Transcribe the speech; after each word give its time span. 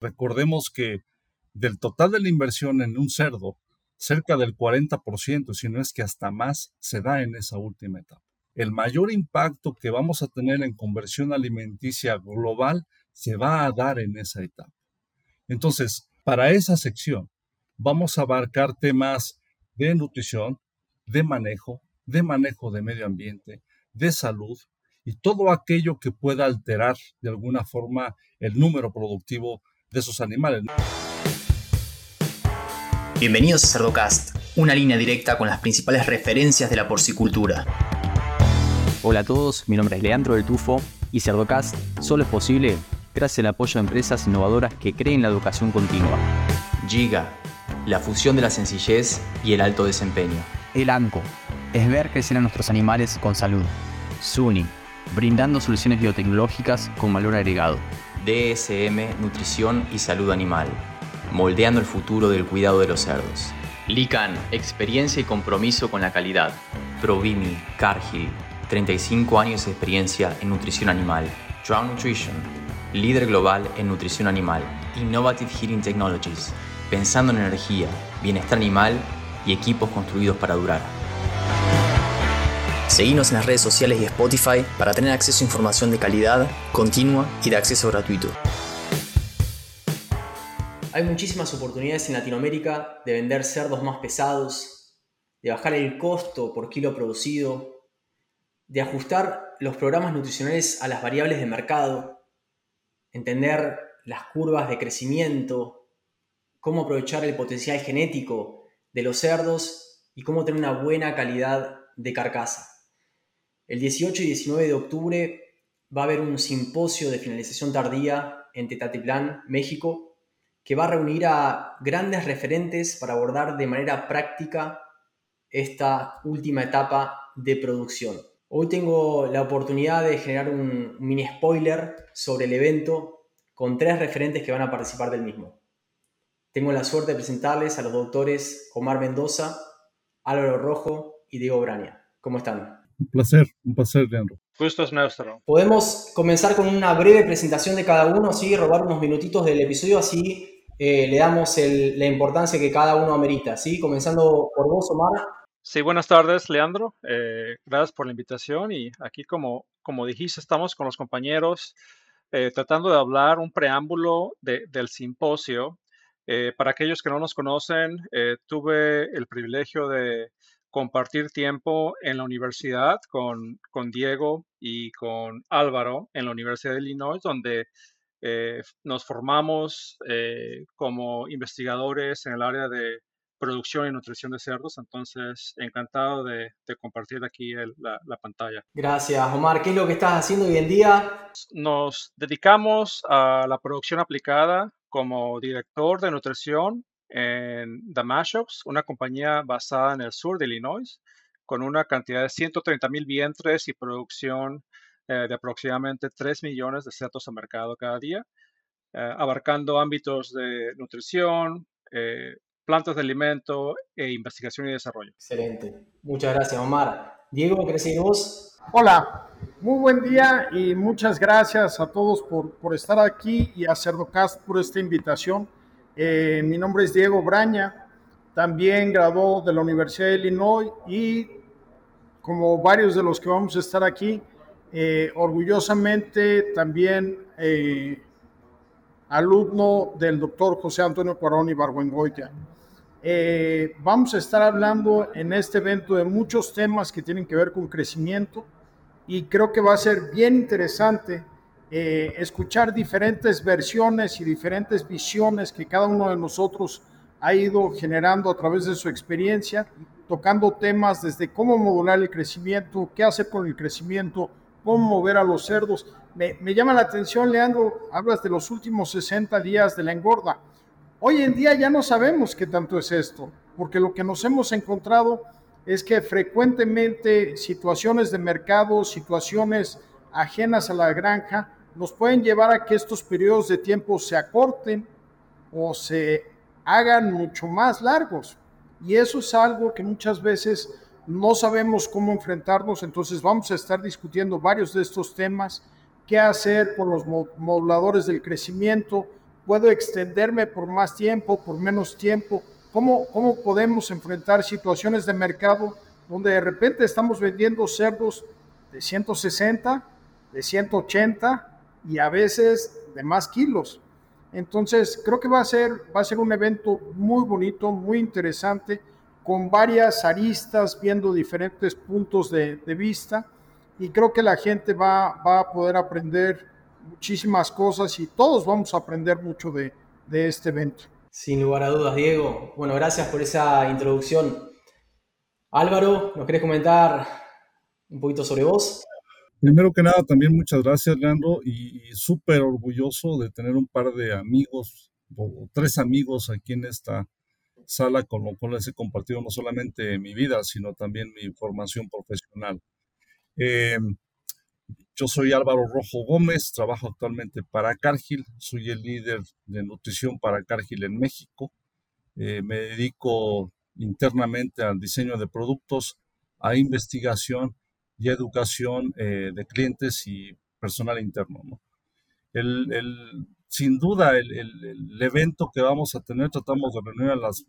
Recordemos 0.00 0.70
que 0.70 1.02
del 1.54 1.78
total 1.78 2.12
de 2.12 2.20
la 2.20 2.28
inversión 2.28 2.82
en 2.82 2.98
un 2.98 3.10
cerdo, 3.10 3.56
cerca 3.96 4.36
del 4.36 4.56
40%, 4.56 5.54
si 5.54 5.68
no 5.68 5.80
es 5.80 5.92
que 5.92 6.02
hasta 6.02 6.30
más, 6.30 6.72
se 6.78 7.00
da 7.00 7.22
en 7.22 7.34
esa 7.34 7.58
última 7.58 8.00
etapa. 8.00 8.22
El 8.54 8.70
mayor 8.72 9.10
impacto 9.12 9.74
que 9.74 9.90
vamos 9.90 10.22
a 10.22 10.28
tener 10.28 10.62
en 10.62 10.74
conversión 10.74 11.32
alimenticia 11.32 12.16
global 12.16 12.86
se 13.12 13.36
va 13.36 13.64
a 13.64 13.72
dar 13.72 13.98
en 13.98 14.16
esa 14.18 14.42
etapa. 14.42 14.72
Entonces, 15.48 16.08
para 16.24 16.50
esa 16.50 16.76
sección, 16.76 17.30
vamos 17.76 18.18
a 18.18 18.22
abarcar 18.22 18.74
temas 18.74 19.40
de 19.74 19.94
nutrición, 19.94 20.58
de 21.06 21.22
manejo, 21.22 21.80
de 22.06 22.22
manejo 22.22 22.70
de 22.70 22.82
medio 22.82 23.06
ambiente, 23.06 23.62
de 23.92 24.12
salud 24.12 24.58
y 25.04 25.16
todo 25.16 25.50
aquello 25.50 25.98
que 25.98 26.12
pueda 26.12 26.44
alterar 26.44 26.96
de 27.20 27.30
alguna 27.30 27.64
forma 27.64 28.14
el 28.40 28.58
número 28.58 28.92
productivo 28.92 29.62
de 29.90 30.00
esos 30.00 30.20
animales. 30.20 30.64
Bienvenidos 33.18 33.64
a 33.64 33.68
Cerdocast, 33.68 34.36
una 34.56 34.74
línea 34.74 34.98
directa 34.98 35.38
con 35.38 35.48
las 35.48 35.60
principales 35.60 36.04
referencias 36.04 36.68
de 36.68 36.76
la 36.76 36.88
porcicultura. 36.88 37.64
Hola 39.02 39.20
a 39.20 39.24
todos, 39.24 39.66
mi 39.66 39.76
nombre 39.76 39.96
es 39.96 40.02
Leandro 40.02 40.34
del 40.34 40.44
Tufo 40.44 40.82
y 41.10 41.20
Cerdocast 41.20 41.74
solo 42.02 42.24
es 42.24 42.28
posible 42.28 42.76
gracias 43.14 43.38
al 43.38 43.46
apoyo 43.46 43.74
de 43.74 43.86
empresas 43.86 44.26
innovadoras 44.26 44.74
que 44.74 44.92
creen 44.92 45.22
la 45.22 45.28
educación 45.28 45.72
continua. 45.72 46.18
Giga, 46.86 47.32
la 47.86 47.98
fusión 47.98 48.36
de 48.36 48.42
la 48.42 48.50
sencillez 48.50 49.22
y 49.42 49.54
el 49.54 49.62
alto 49.62 49.86
desempeño. 49.86 50.36
El 50.74 50.90
ANCO 50.90 51.22
es 51.72 51.88
ver 51.88 52.10
crecer 52.10 52.36
a 52.36 52.40
nuestros 52.40 52.68
animales 52.68 53.18
con 53.22 53.34
salud. 53.34 53.64
SUNY, 54.20 54.66
brindando 55.16 55.62
soluciones 55.62 55.98
biotecnológicas 55.98 56.90
con 56.98 57.10
valor 57.14 57.34
agregado. 57.34 57.78
DSM, 58.24 59.20
Nutrición 59.20 59.86
y 59.92 59.98
Salud 59.98 60.30
Animal, 60.30 60.68
moldeando 61.32 61.80
el 61.80 61.86
futuro 61.86 62.28
del 62.28 62.44
cuidado 62.44 62.80
de 62.80 62.88
los 62.88 63.00
cerdos. 63.00 63.52
LICAN, 63.86 64.34
experiencia 64.52 65.20
y 65.20 65.24
compromiso 65.24 65.90
con 65.90 66.00
la 66.00 66.12
calidad. 66.12 66.52
Provimi, 67.00 67.56
Cargill, 67.78 68.28
35 68.68 69.40
años 69.40 69.64
de 69.64 69.72
experiencia 69.72 70.36
en 70.40 70.50
nutrición 70.50 70.90
animal. 70.90 71.26
Drown 71.66 71.88
Nutrition, 71.88 72.36
líder 72.92 73.26
global 73.26 73.68
en 73.76 73.88
nutrición 73.88 74.28
animal. 74.28 74.62
Innovative 74.96 75.50
Heating 75.50 75.80
Technologies, 75.80 76.52
pensando 76.90 77.32
en 77.32 77.38
energía, 77.38 77.88
bienestar 78.22 78.58
animal 78.58 78.98
y 79.46 79.52
equipos 79.52 79.88
construidos 79.90 80.36
para 80.36 80.54
durar. 80.54 80.97
Seguimos 82.88 83.30
en 83.30 83.36
las 83.36 83.46
redes 83.46 83.60
sociales 83.60 84.00
y 84.00 84.06
Spotify 84.06 84.64
para 84.78 84.94
tener 84.94 85.12
acceso 85.12 85.44
a 85.44 85.46
información 85.46 85.90
de 85.90 85.98
calidad, 85.98 86.50
continua 86.72 87.28
y 87.44 87.50
de 87.50 87.56
acceso 87.56 87.90
gratuito. 87.90 88.28
Hay 90.92 91.04
muchísimas 91.04 91.52
oportunidades 91.52 92.08
en 92.08 92.14
Latinoamérica 92.14 93.02
de 93.04 93.12
vender 93.12 93.44
cerdos 93.44 93.82
más 93.82 93.98
pesados, 93.98 94.98
de 95.42 95.50
bajar 95.50 95.74
el 95.74 95.98
costo 95.98 96.54
por 96.54 96.70
kilo 96.70 96.94
producido, 96.96 97.84
de 98.66 98.80
ajustar 98.80 99.44
los 99.60 99.76
programas 99.76 100.14
nutricionales 100.14 100.82
a 100.82 100.88
las 100.88 101.02
variables 101.02 101.38
de 101.38 101.46
mercado, 101.46 102.26
entender 103.12 103.78
las 104.06 104.24
curvas 104.32 104.68
de 104.70 104.78
crecimiento, 104.78 105.90
cómo 106.58 106.82
aprovechar 106.82 107.22
el 107.24 107.36
potencial 107.36 107.78
genético 107.80 108.64
de 108.92 109.02
los 109.02 109.18
cerdos 109.18 110.10
y 110.14 110.22
cómo 110.22 110.46
tener 110.46 110.58
una 110.58 110.82
buena 110.82 111.14
calidad 111.14 111.80
de 111.96 112.12
carcasa. 112.14 112.77
El 113.68 113.80
18 113.80 114.22
y 114.22 114.26
19 114.26 114.66
de 114.66 114.72
octubre 114.72 115.42
va 115.94 116.00
a 116.00 116.04
haber 116.04 116.20
un 116.20 116.38
simposio 116.38 117.10
de 117.10 117.18
finalización 117.18 117.70
tardía 117.70 118.46
en 118.54 118.66
Tetatitlán, 118.66 119.42
México, 119.46 120.16
que 120.64 120.74
va 120.74 120.84
a 120.84 120.90
reunir 120.90 121.26
a 121.26 121.76
grandes 121.80 122.24
referentes 122.24 122.96
para 122.96 123.12
abordar 123.12 123.58
de 123.58 123.66
manera 123.66 124.08
práctica 124.08 124.80
esta 125.50 126.14
última 126.24 126.62
etapa 126.62 127.20
de 127.36 127.56
producción. 127.56 128.16
Hoy 128.48 128.70
tengo 128.70 129.26
la 129.26 129.42
oportunidad 129.42 130.02
de 130.02 130.16
generar 130.16 130.48
un 130.48 130.96
mini 130.98 131.26
spoiler 131.26 131.94
sobre 132.14 132.46
el 132.46 132.54
evento 132.54 133.26
con 133.52 133.76
tres 133.76 133.98
referentes 133.98 134.42
que 134.42 134.52
van 134.52 134.62
a 134.62 134.70
participar 134.70 135.10
del 135.10 135.22
mismo. 135.22 135.60
Tengo 136.52 136.72
la 136.72 136.84
suerte 136.84 137.12
de 137.12 137.16
presentarles 137.16 137.78
a 137.78 137.82
los 137.82 137.92
doctores 137.92 138.70
Omar 138.74 138.98
Mendoza, 138.98 139.58
Álvaro 140.24 140.56
Rojo 140.56 141.26
y 141.28 141.38
Diego 141.38 141.60
Braña. 141.60 142.10
¿Cómo 142.22 142.38
están? 142.38 142.77
Un 142.98 143.06
placer, 143.06 143.46
un 143.64 143.74
placer, 143.76 144.06
Leandro. 144.10 144.38
Gusto 144.58 144.82
es 144.82 144.92
nuestro. 144.92 145.40
Podemos 145.44 146.10
comenzar 146.14 146.56
con 146.56 146.66
una 146.66 146.94
breve 146.94 147.24
presentación 147.24 147.76
de 147.76 147.84
cada 147.84 148.06
uno, 148.06 148.30
así 148.30 148.56
robar 148.56 148.82
unos 148.82 149.00
minutitos 149.00 149.46
del 149.46 149.60
episodio, 149.60 150.00
así 150.00 150.64
eh, 150.80 151.06
le 151.06 151.18
damos 151.18 151.56
la 151.58 152.06
importancia 152.06 152.58
que 152.58 152.72
cada 152.72 152.96
uno 152.96 153.14
amerita, 153.14 153.56
¿sí? 153.56 153.78
Comenzando 153.78 154.50
por 154.54 154.66
vos, 154.66 154.88
Omar. 154.90 155.26
Sí, 155.62 155.80
buenas 155.80 156.08
tardes, 156.08 156.50
Leandro. 156.50 156.96
Eh, 157.08 157.56
gracias 157.64 157.92
por 157.92 158.06
la 158.06 158.12
invitación 158.12 158.72
y 158.72 158.90
aquí, 159.00 159.22
como, 159.22 159.66
como 159.82 160.04
dijiste, 160.04 160.40
estamos 160.40 160.74
con 160.74 160.86
los 160.86 160.96
compañeros 160.96 161.74
eh, 162.32 162.50
tratando 162.52 162.90
de 162.90 162.98
hablar 162.98 163.38
un 163.38 163.52
preámbulo 163.52 164.32
del 164.40 164.88
simposio. 164.88 165.78
para 166.56 166.72
aquellos 166.72 167.00
que 167.00 167.10
no 167.10 167.18
nos 167.18 167.32
conocen, 167.32 167.96
tuve 168.46 169.04
el 169.16 169.26
privilegio 169.26 169.88
de 169.88 170.28
compartir 170.78 171.28
tiempo 171.30 171.94
en 172.02 172.18
la 172.18 172.22
universidad 172.22 172.98
con, 173.10 173.58
con 173.72 173.90
Diego 173.90 174.46
y 174.60 174.92
con 174.92 175.44
Álvaro 175.50 176.08
en 176.14 176.26
la 176.26 176.30
Universidad 176.30 176.74
de 176.74 176.78
Illinois, 176.78 177.20
donde 177.20 177.66
eh, 178.22 178.62
nos 178.84 179.04
formamos 179.04 179.98
eh, 180.08 180.66
como 180.76 181.28
investigadores 181.28 182.24
en 182.26 182.34
el 182.34 182.42
área 182.42 182.68
de 182.68 182.98
producción 183.40 183.88
y 183.88 183.90
nutrición 183.90 184.30
de 184.30 184.38
cerdos. 184.38 184.78
Entonces, 184.78 185.52
encantado 185.56 186.22
de, 186.22 186.50
compartir 186.80 187.24
aquí 187.24 187.54
la, 187.54 187.98
la, 188.06 188.16
pantalla. 188.16 188.62
Gracias, 188.72 189.34
Omar. 189.34 189.60
¿Qué 189.60 189.70
es 189.70 189.76
lo 189.76 189.84
que 189.84 189.94
estás 189.94 190.12
haciendo 190.12 190.46
hoy 190.46 190.58
en 190.58 190.68
día? 190.68 191.32
Nos 191.54 192.12
dedicamos 192.14 193.02
a 193.08 193.46
la 193.48 193.58
producción 193.58 193.98
aplicada 193.98 194.70
como 194.88 195.40
director 195.40 196.00
de 196.00 196.12
nutrición 196.12 196.84
en 197.08 197.92
The 197.92 198.02
Mashups, 198.02 198.62
una 198.66 198.82
compañía 198.82 199.42
basada 199.44 199.94
en 199.94 200.02
el 200.02 200.12
sur 200.12 200.38
de 200.38 200.46
Illinois, 200.46 201.00
con 201.46 201.62
una 201.62 201.84
cantidad 201.84 202.22
de 202.22 202.28
130 202.28 202.88
mil 202.88 203.06
vientres 203.06 203.68
y 203.68 203.72
producción 203.72 204.62
eh, 205.08 205.26
de 205.28 205.34
aproximadamente 205.34 206.10
3 206.14 206.42
millones 206.42 206.84
de 206.84 206.92
cerdos 206.92 207.26
a 207.26 207.32
mercado 207.32 207.74
cada 207.76 207.98
día, 207.98 208.26
eh, 208.92 209.14
abarcando 209.16 209.78
ámbitos 209.78 210.32
de 210.32 210.74
nutrición, 210.76 211.66
eh, 211.90 212.36
plantas 212.66 212.94
de 212.96 213.00
alimento 213.00 213.74
e 213.96 214.12
investigación 214.12 214.68
y 214.68 214.72
desarrollo. 214.72 215.10
Excelente. 215.12 215.74
Muchas 216.02 216.34
gracias, 216.34 216.60
Omar. 216.60 217.24
Diego, 217.30 217.66
¿querés 217.66 217.98
vos? 217.98 218.58
Hola, 218.72 219.30
muy 219.62 219.78
buen 219.78 220.02
día 220.02 220.48
y 220.52 220.74
muchas 220.74 221.18
gracias 221.18 221.80
a 221.80 221.90
todos 221.90 222.20
por, 222.22 222.56
por 222.56 222.74
estar 222.74 222.98
aquí 222.98 223.50
y 223.56 223.64
a 223.64 223.74
Cerdocast 223.74 224.42
por 224.42 224.58
esta 224.58 224.78
invitación. 224.78 225.48
Eh, 226.00 226.42
mi 226.44 226.56
nombre 226.58 226.84
es 226.84 226.94
Diego 226.94 227.20
Braña, 227.24 227.88
también 228.32 228.92
graduó 228.92 229.40
de 229.40 229.52
la 229.52 229.62
Universidad 229.62 230.06
de 230.06 230.14
Illinois 230.14 230.70
y 230.86 231.28
como 232.20 232.62
varios 232.62 232.94
de 232.94 233.02
los 233.02 233.18
que 233.18 233.28
vamos 233.28 233.56
a 233.56 233.58
estar 233.58 233.82
aquí, 233.82 234.22
eh, 234.70 235.10
orgullosamente 235.16 236.52
también 236.54 237.18
eh, 237.36 238.00
alumno 239.08 239.94
del 239.98 240.20
doctor 240.20 240.60
José 240.60 240.82
Antonio 240.82 241.18
Cuarón 241.18 241.48
y 241.48 241.54
Barbuengoitia. 241.54 242.30
vamos 243.80 244.14
a 244.14 244.18
estar 244.18 244.42
hablando 244.42 245.08
en 245.16 245.32
este 245.32 245.58
evento 245.58 245.96
de 245.96 246.04
muchos 246.04 246.54
temas 246.54 246.92
que 246.92 247.02
tienen 247.02 247.26
que 247.26 247.34
ver 247.34 247.50
con 247.50 247.66
crecimiento 247.66 248.44
y 249.08 249.24
creo 249.24 249.50
que 249.50 249.60
va 249.60 249.74
a 249.74 249.76
ser 249.76 250.12
bien 250.14 250.36
interesante 250.36 251.24
eh, 251.70 252.14
escuchar 252.16 252.72
diferentes 252.72 253.44
versiones 253.44 254.20
y 254.20 254.24
diferentes 254.24 254.86
visiones 254.86 255.52
que 255.52 255.66
cada 255.66 255.86
uno 255.86 256.08
de 256.08 256.16
nosotros 256.16 256.82
ha 257.20 257.34
ido 257.34 257.72
generando 257.72 258.30
a 258.30 258.36
través 258.36 258.64
de 258.64 258.74
su 258.74 258.88
experiencia, 258.88 259.66
tocando 260.08 260.52
temas 260.52 261.02
desde 261.02 261.28
cómo 261.28 261.58
modular 261.58 261.98
el 261.98 262.08
crecimiento, 262.08 262.88
qué 262.94 263.04
hacer 263.04 263.28
con 263.28 263.46
el 263.46 263.54
crecimiento, 263.54 264.30
cómo 264.64 264.78
mover 264.78 265.18
a 265.18 265.24
los 265.24 265.44
cerdos. 265.44 265.86
Me, 266.14 266.38
me 266.40 266.54
llama 266.54 266.72
la 266.72 266.82
atención, 266.82 267.30
Leandro, 267.30 267.88
hablas 267.92 268.22
de 268.22 268.30
los 268.30 268.50
últimos 268.50 268.90
60 268.90 269.38
días 269.40 269.76
de 269.76 269.82
la 269.82 269.92
engorda. 269.92 270.38
Hoy 271.00 271.22
en 271.22 271.34
día 271.34 271.54
ya 271.54 271.68
no 271.68 271.82
sabemos 271.82 272.34
qué 272.34 272.46
tanto 272.46 272.78
es 272.78 272.90
esto, 272.92 273.30
porque 273.56 273.78
lo 273.78 273.92
que 273.92 274.04
nos 274.04 274.24
hemos 274.24 274.52
encontrado 274.52 275.22
es 275.66 275.84
que 275.84 276.00
frecuentemente 276.00 277.36
situaciones 277.36 278.10
de 278.10 278.16
mercado, 278.16 278.84
situaciones 278.84 279.78
ajenas 280.12 280.70
a 280.70 280.74
la 280.74 280.92
granja, 280.94 281.57
nos 281.78 281.92
pueden 281.92 282.24
llevar 282.24 282.50
a 282.52 282.64
que 282.64 282.74
estos 282.74 283.04
periodos 283.04 283.46
de 283.46 283.56
tiempo 283.56 284.00
se 284.00 284.16
acorten 284.16 284.84
o 285.52 285.72
se 285.72 286.24
hagan 286.64 287.12
mucho 287.12 287.46
más 287.46 287.80
largos. 287.80 288.36
Y 288.84 288.96
eso 288.96 289.20
es 289.20 289.32
algo 289.32 289.72
que 289.72 289.84
muchas 289.84 290.20
veces 290.20 290.68
no 291.06 291.36
sabemos 291.36 291.86
cómo 291.86 292.12
enfrentarnos, 292.12 292.82
entonces 292.82 293.22
vamos 293.22 293.50
a 293.52 293.54
estar 293.54 293.80
discutiendo 293.80 294.40
varios 294.40 294.74
de 294.74 294.82
estos 294.82 295.14
temas, 295.14 295.62
qué 296.04 296.18
hacer 296.18 296.74
con 296.76 296.90
los 296.90 297.06
moduladores 297.06 298.06
del 298.06 298.20
crecimiento, 298.22 299.06
puedo 299.46 299.70
extenderme 299.70 300.48
por 300.48 300.66
más 300.66 300.96
tiempo, 300.96 301.40
por 301.40 301.58
menos 301.58 301.96
tiempo, 301.96 302.42
cómo, 302.72 303.06
cómo 303.12 303.36
podemos 303.36 303.90
enfrentar 303.92 304.42
situaciones 304.42 305.06
de 305.06 305.12
mercado 305.12 305.76
donde 306.08 306.30
de 306.30 306.40
repente 306.40 306.84
estamos 306.84 307.20
vendiendo 307.20 307.66
cerdos 307.68 308.24
de 308.72 308.80
160, 308.80 309.84
de 310.32 310.42
180 310.42 311.57
y 311.86 311.98
a 311.98 312.08
veces 312.08 312.80
de 312.94 313.02
más 313.02 313.28
kilos. 313.28 313.80
Entonces, 314.32 315.00
creo 315.04 315.18
que 315.18 315.28
va 315.28 315.40
a 315.40 315.44
ser, 315.44 315.72
va 315.94 316.00
a 316.00 316.04
ser 316.04 316.18
un 316.18 316.32
evento 316.32 316.78
muy 316.94 317.24
bonito, 317.24 317.70
muy 317.70 317.98
interesante, 317.98 318.80
con 319.22 319.50
varias 319.50 320.04
aristas, 320.04 320.78
viendo 320.80 321.12
diferentes 321.12 321.74
puntos 321.74 322.30
de, 322.30 322.56
vista, 322.74 323.26
y 323.78 323.90
creo 323.90 324.12
que 324.12 324.22
la 324.22 324.36
gente 324.36 324.72
va, 324.72 325.22
va, 325.22 325.40
a 325.40 325.52
poder 325.52 325.76
aprender 325.76 326.46
muchísimas 326.88 327.52
cosas 327.52 327.98
y 328.00 328.06
todos 328.06 328.44
vamos 328.44 328.72
a 328.72 328.78
aprender 328.78 329.22
mucho 329.22 329.50
de, 329.50 329.72
de 330.06 330.28
este 330.28 330.48
evento. 330.48 330.84
Sin 331.10 331.42
lugar 331.42 331.62
a 331.62 331.68
dudas, 331.68 331.94
Diego. 331.94 332.52
Bueno, 332.56 332.74
gracias 332.74 333.08
por 333.08 333.20
esa 333.20 333.68
introducción. 333.68 334.50
Álvaro, 335.50 336.12
¿nos 336.14 336.26
querés 336.26 336.40
comentar 336.40 337.06
un 337.90 338.00
poquito 338.00 338.24
sobre 338.24 338.44
vos? 338.44 338.84
Primero 339.40 339.72
que 339.72 339.84
nada, 339.84 340.02
también 340.02 340.34
muchas 340.34 340.62
gracias, 340.64 340.96
Leandro, 340.96 341.38
y, 341.44 341.80
súper 341.92 342.40
orgulloso 342.40 343.18
de 343.18 343.30
tener 343.30 343.54
un 343.54 343.68
par 343.68 343.92
de 343.94 344.12
amigos, 344.12 344.90
o 345.16 345.48
tres 345.52 345.78
amigos 345.78 346.28
aquí 346.28 346.54
en 346.54 346.64
esta 346.64 347.06
sala 347.64 348.02
con 348.02 348.24
los 348.24 348.36
cuales 348.38 348.66
he 348.66 348.72
compartido 348.72 349.22
no 349.22 349.30
solamente 349.30 349.98
mi 349.98 350.12
vida, 350.14 350.42
sino 350.42 350.74
también 350.74 351.12
mi 351.14 351.32
formación 351.34 351.88
profesional. 351.88 352.60
Em, 353.36 353.96
yo 354.96 355.06
soy 355.06 355.32
Álvaro 355.32 355.66
Rojo 355.72 356.04
Gómez, 356.04 356.52
trabajo 356.52 356.88
actualmente 356.88 357.42
para 357.44 357.76
Cargill, 357.76 358.24
soy 358.38 358.70
el 358.70 358.82
líder 358.82 359.20
de 359.46 359.62
nutrición 359.62 360.18
para 360.18 360.42
Cargill 360.42 360.84
en 360.84 360.98
México. 360.98 361.52
Eh, 362.16 362.42
me 362.42 362.56
dedico 362.56 363.52
internamente 363.76 364.62
al 364.62 364.80
diseño 364.80 365.16
de 365.16 365.28
productos, 365.28 365.96
a 366.40 366.56
investigación 366.56 367.54
y 367.98 368.08
educación 368.08 368.94
eh, 368.96 369.32
de 369.34 369.44
clientes 369.46 370.06
y 370.06 370.30
personal 370.60 371.00
interno. 371.00 371.40
El, 372.32 372.72
el, 372.72 373.26
sin 373.48 373.78
duda, 373.78 374.16
el, 374.16 374.30
el, 374.32 375.02
evento 375.02 375.50
que 375.52 375.60
vamos 375.60 375.94
a 375.94 376.00
tener, 376.00 376.30
tratamos 376.30 376.72
de 376.72 376.80
reunir 376.84 377.10
a 377.10 377.16
las 377.16 377.44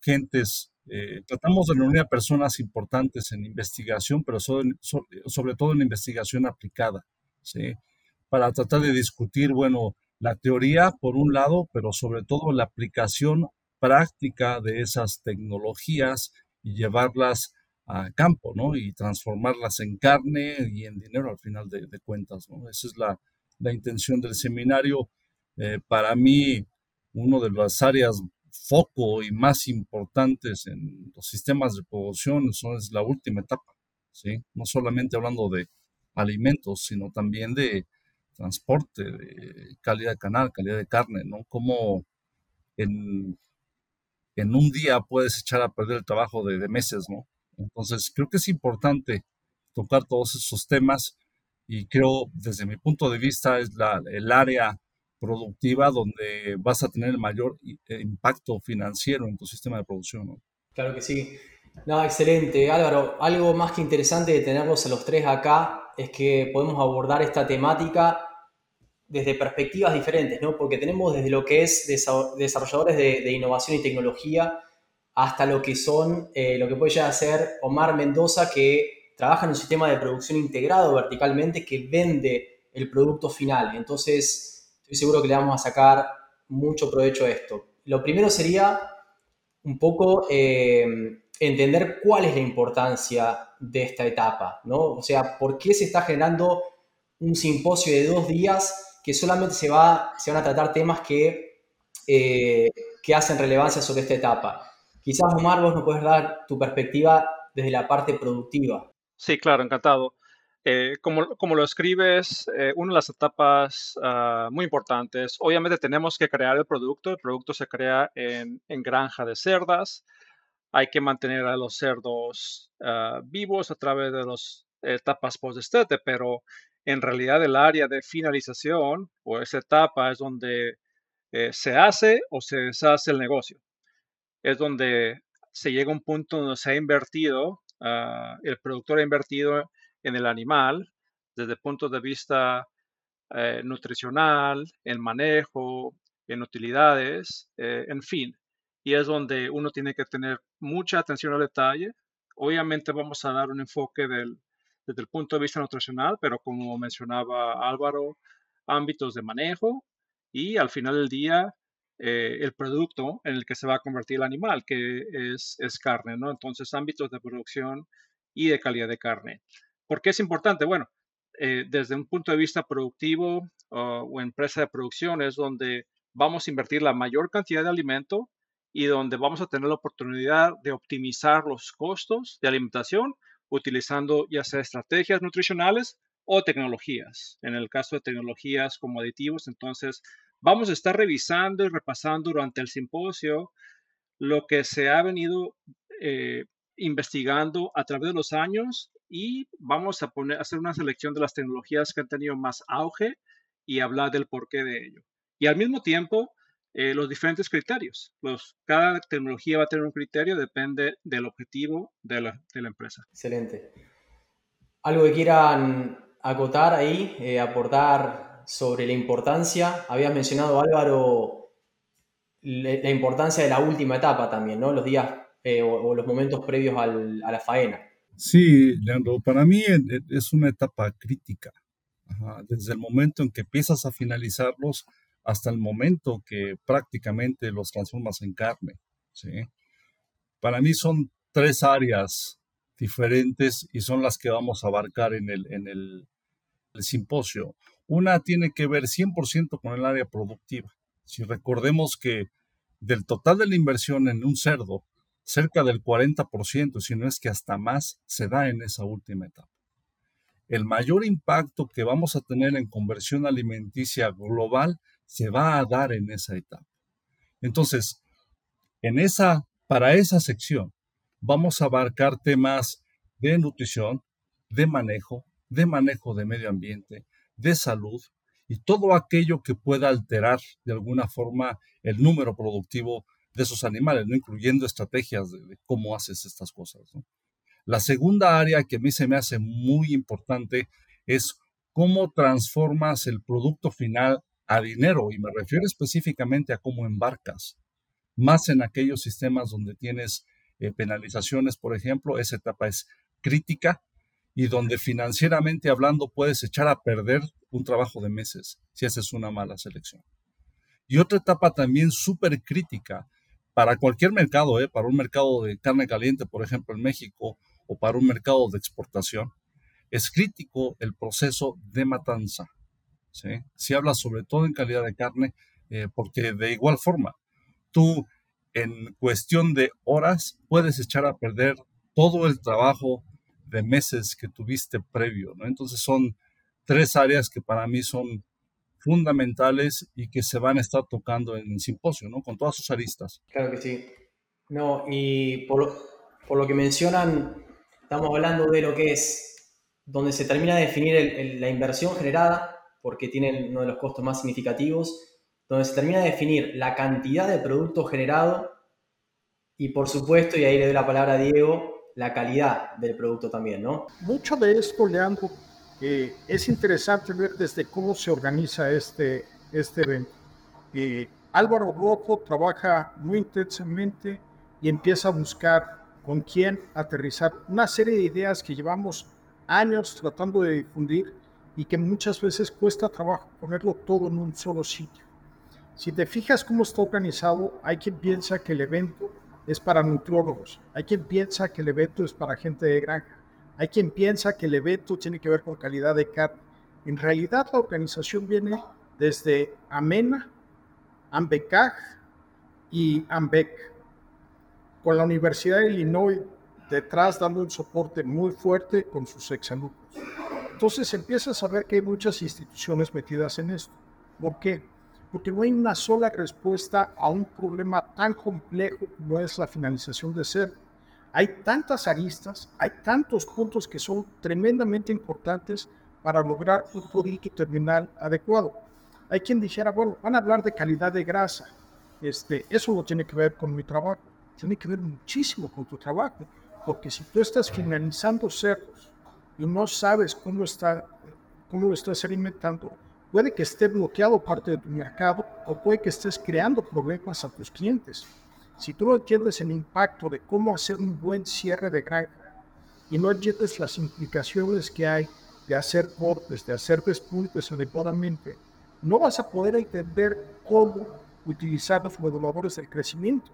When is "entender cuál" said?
91.40-92.26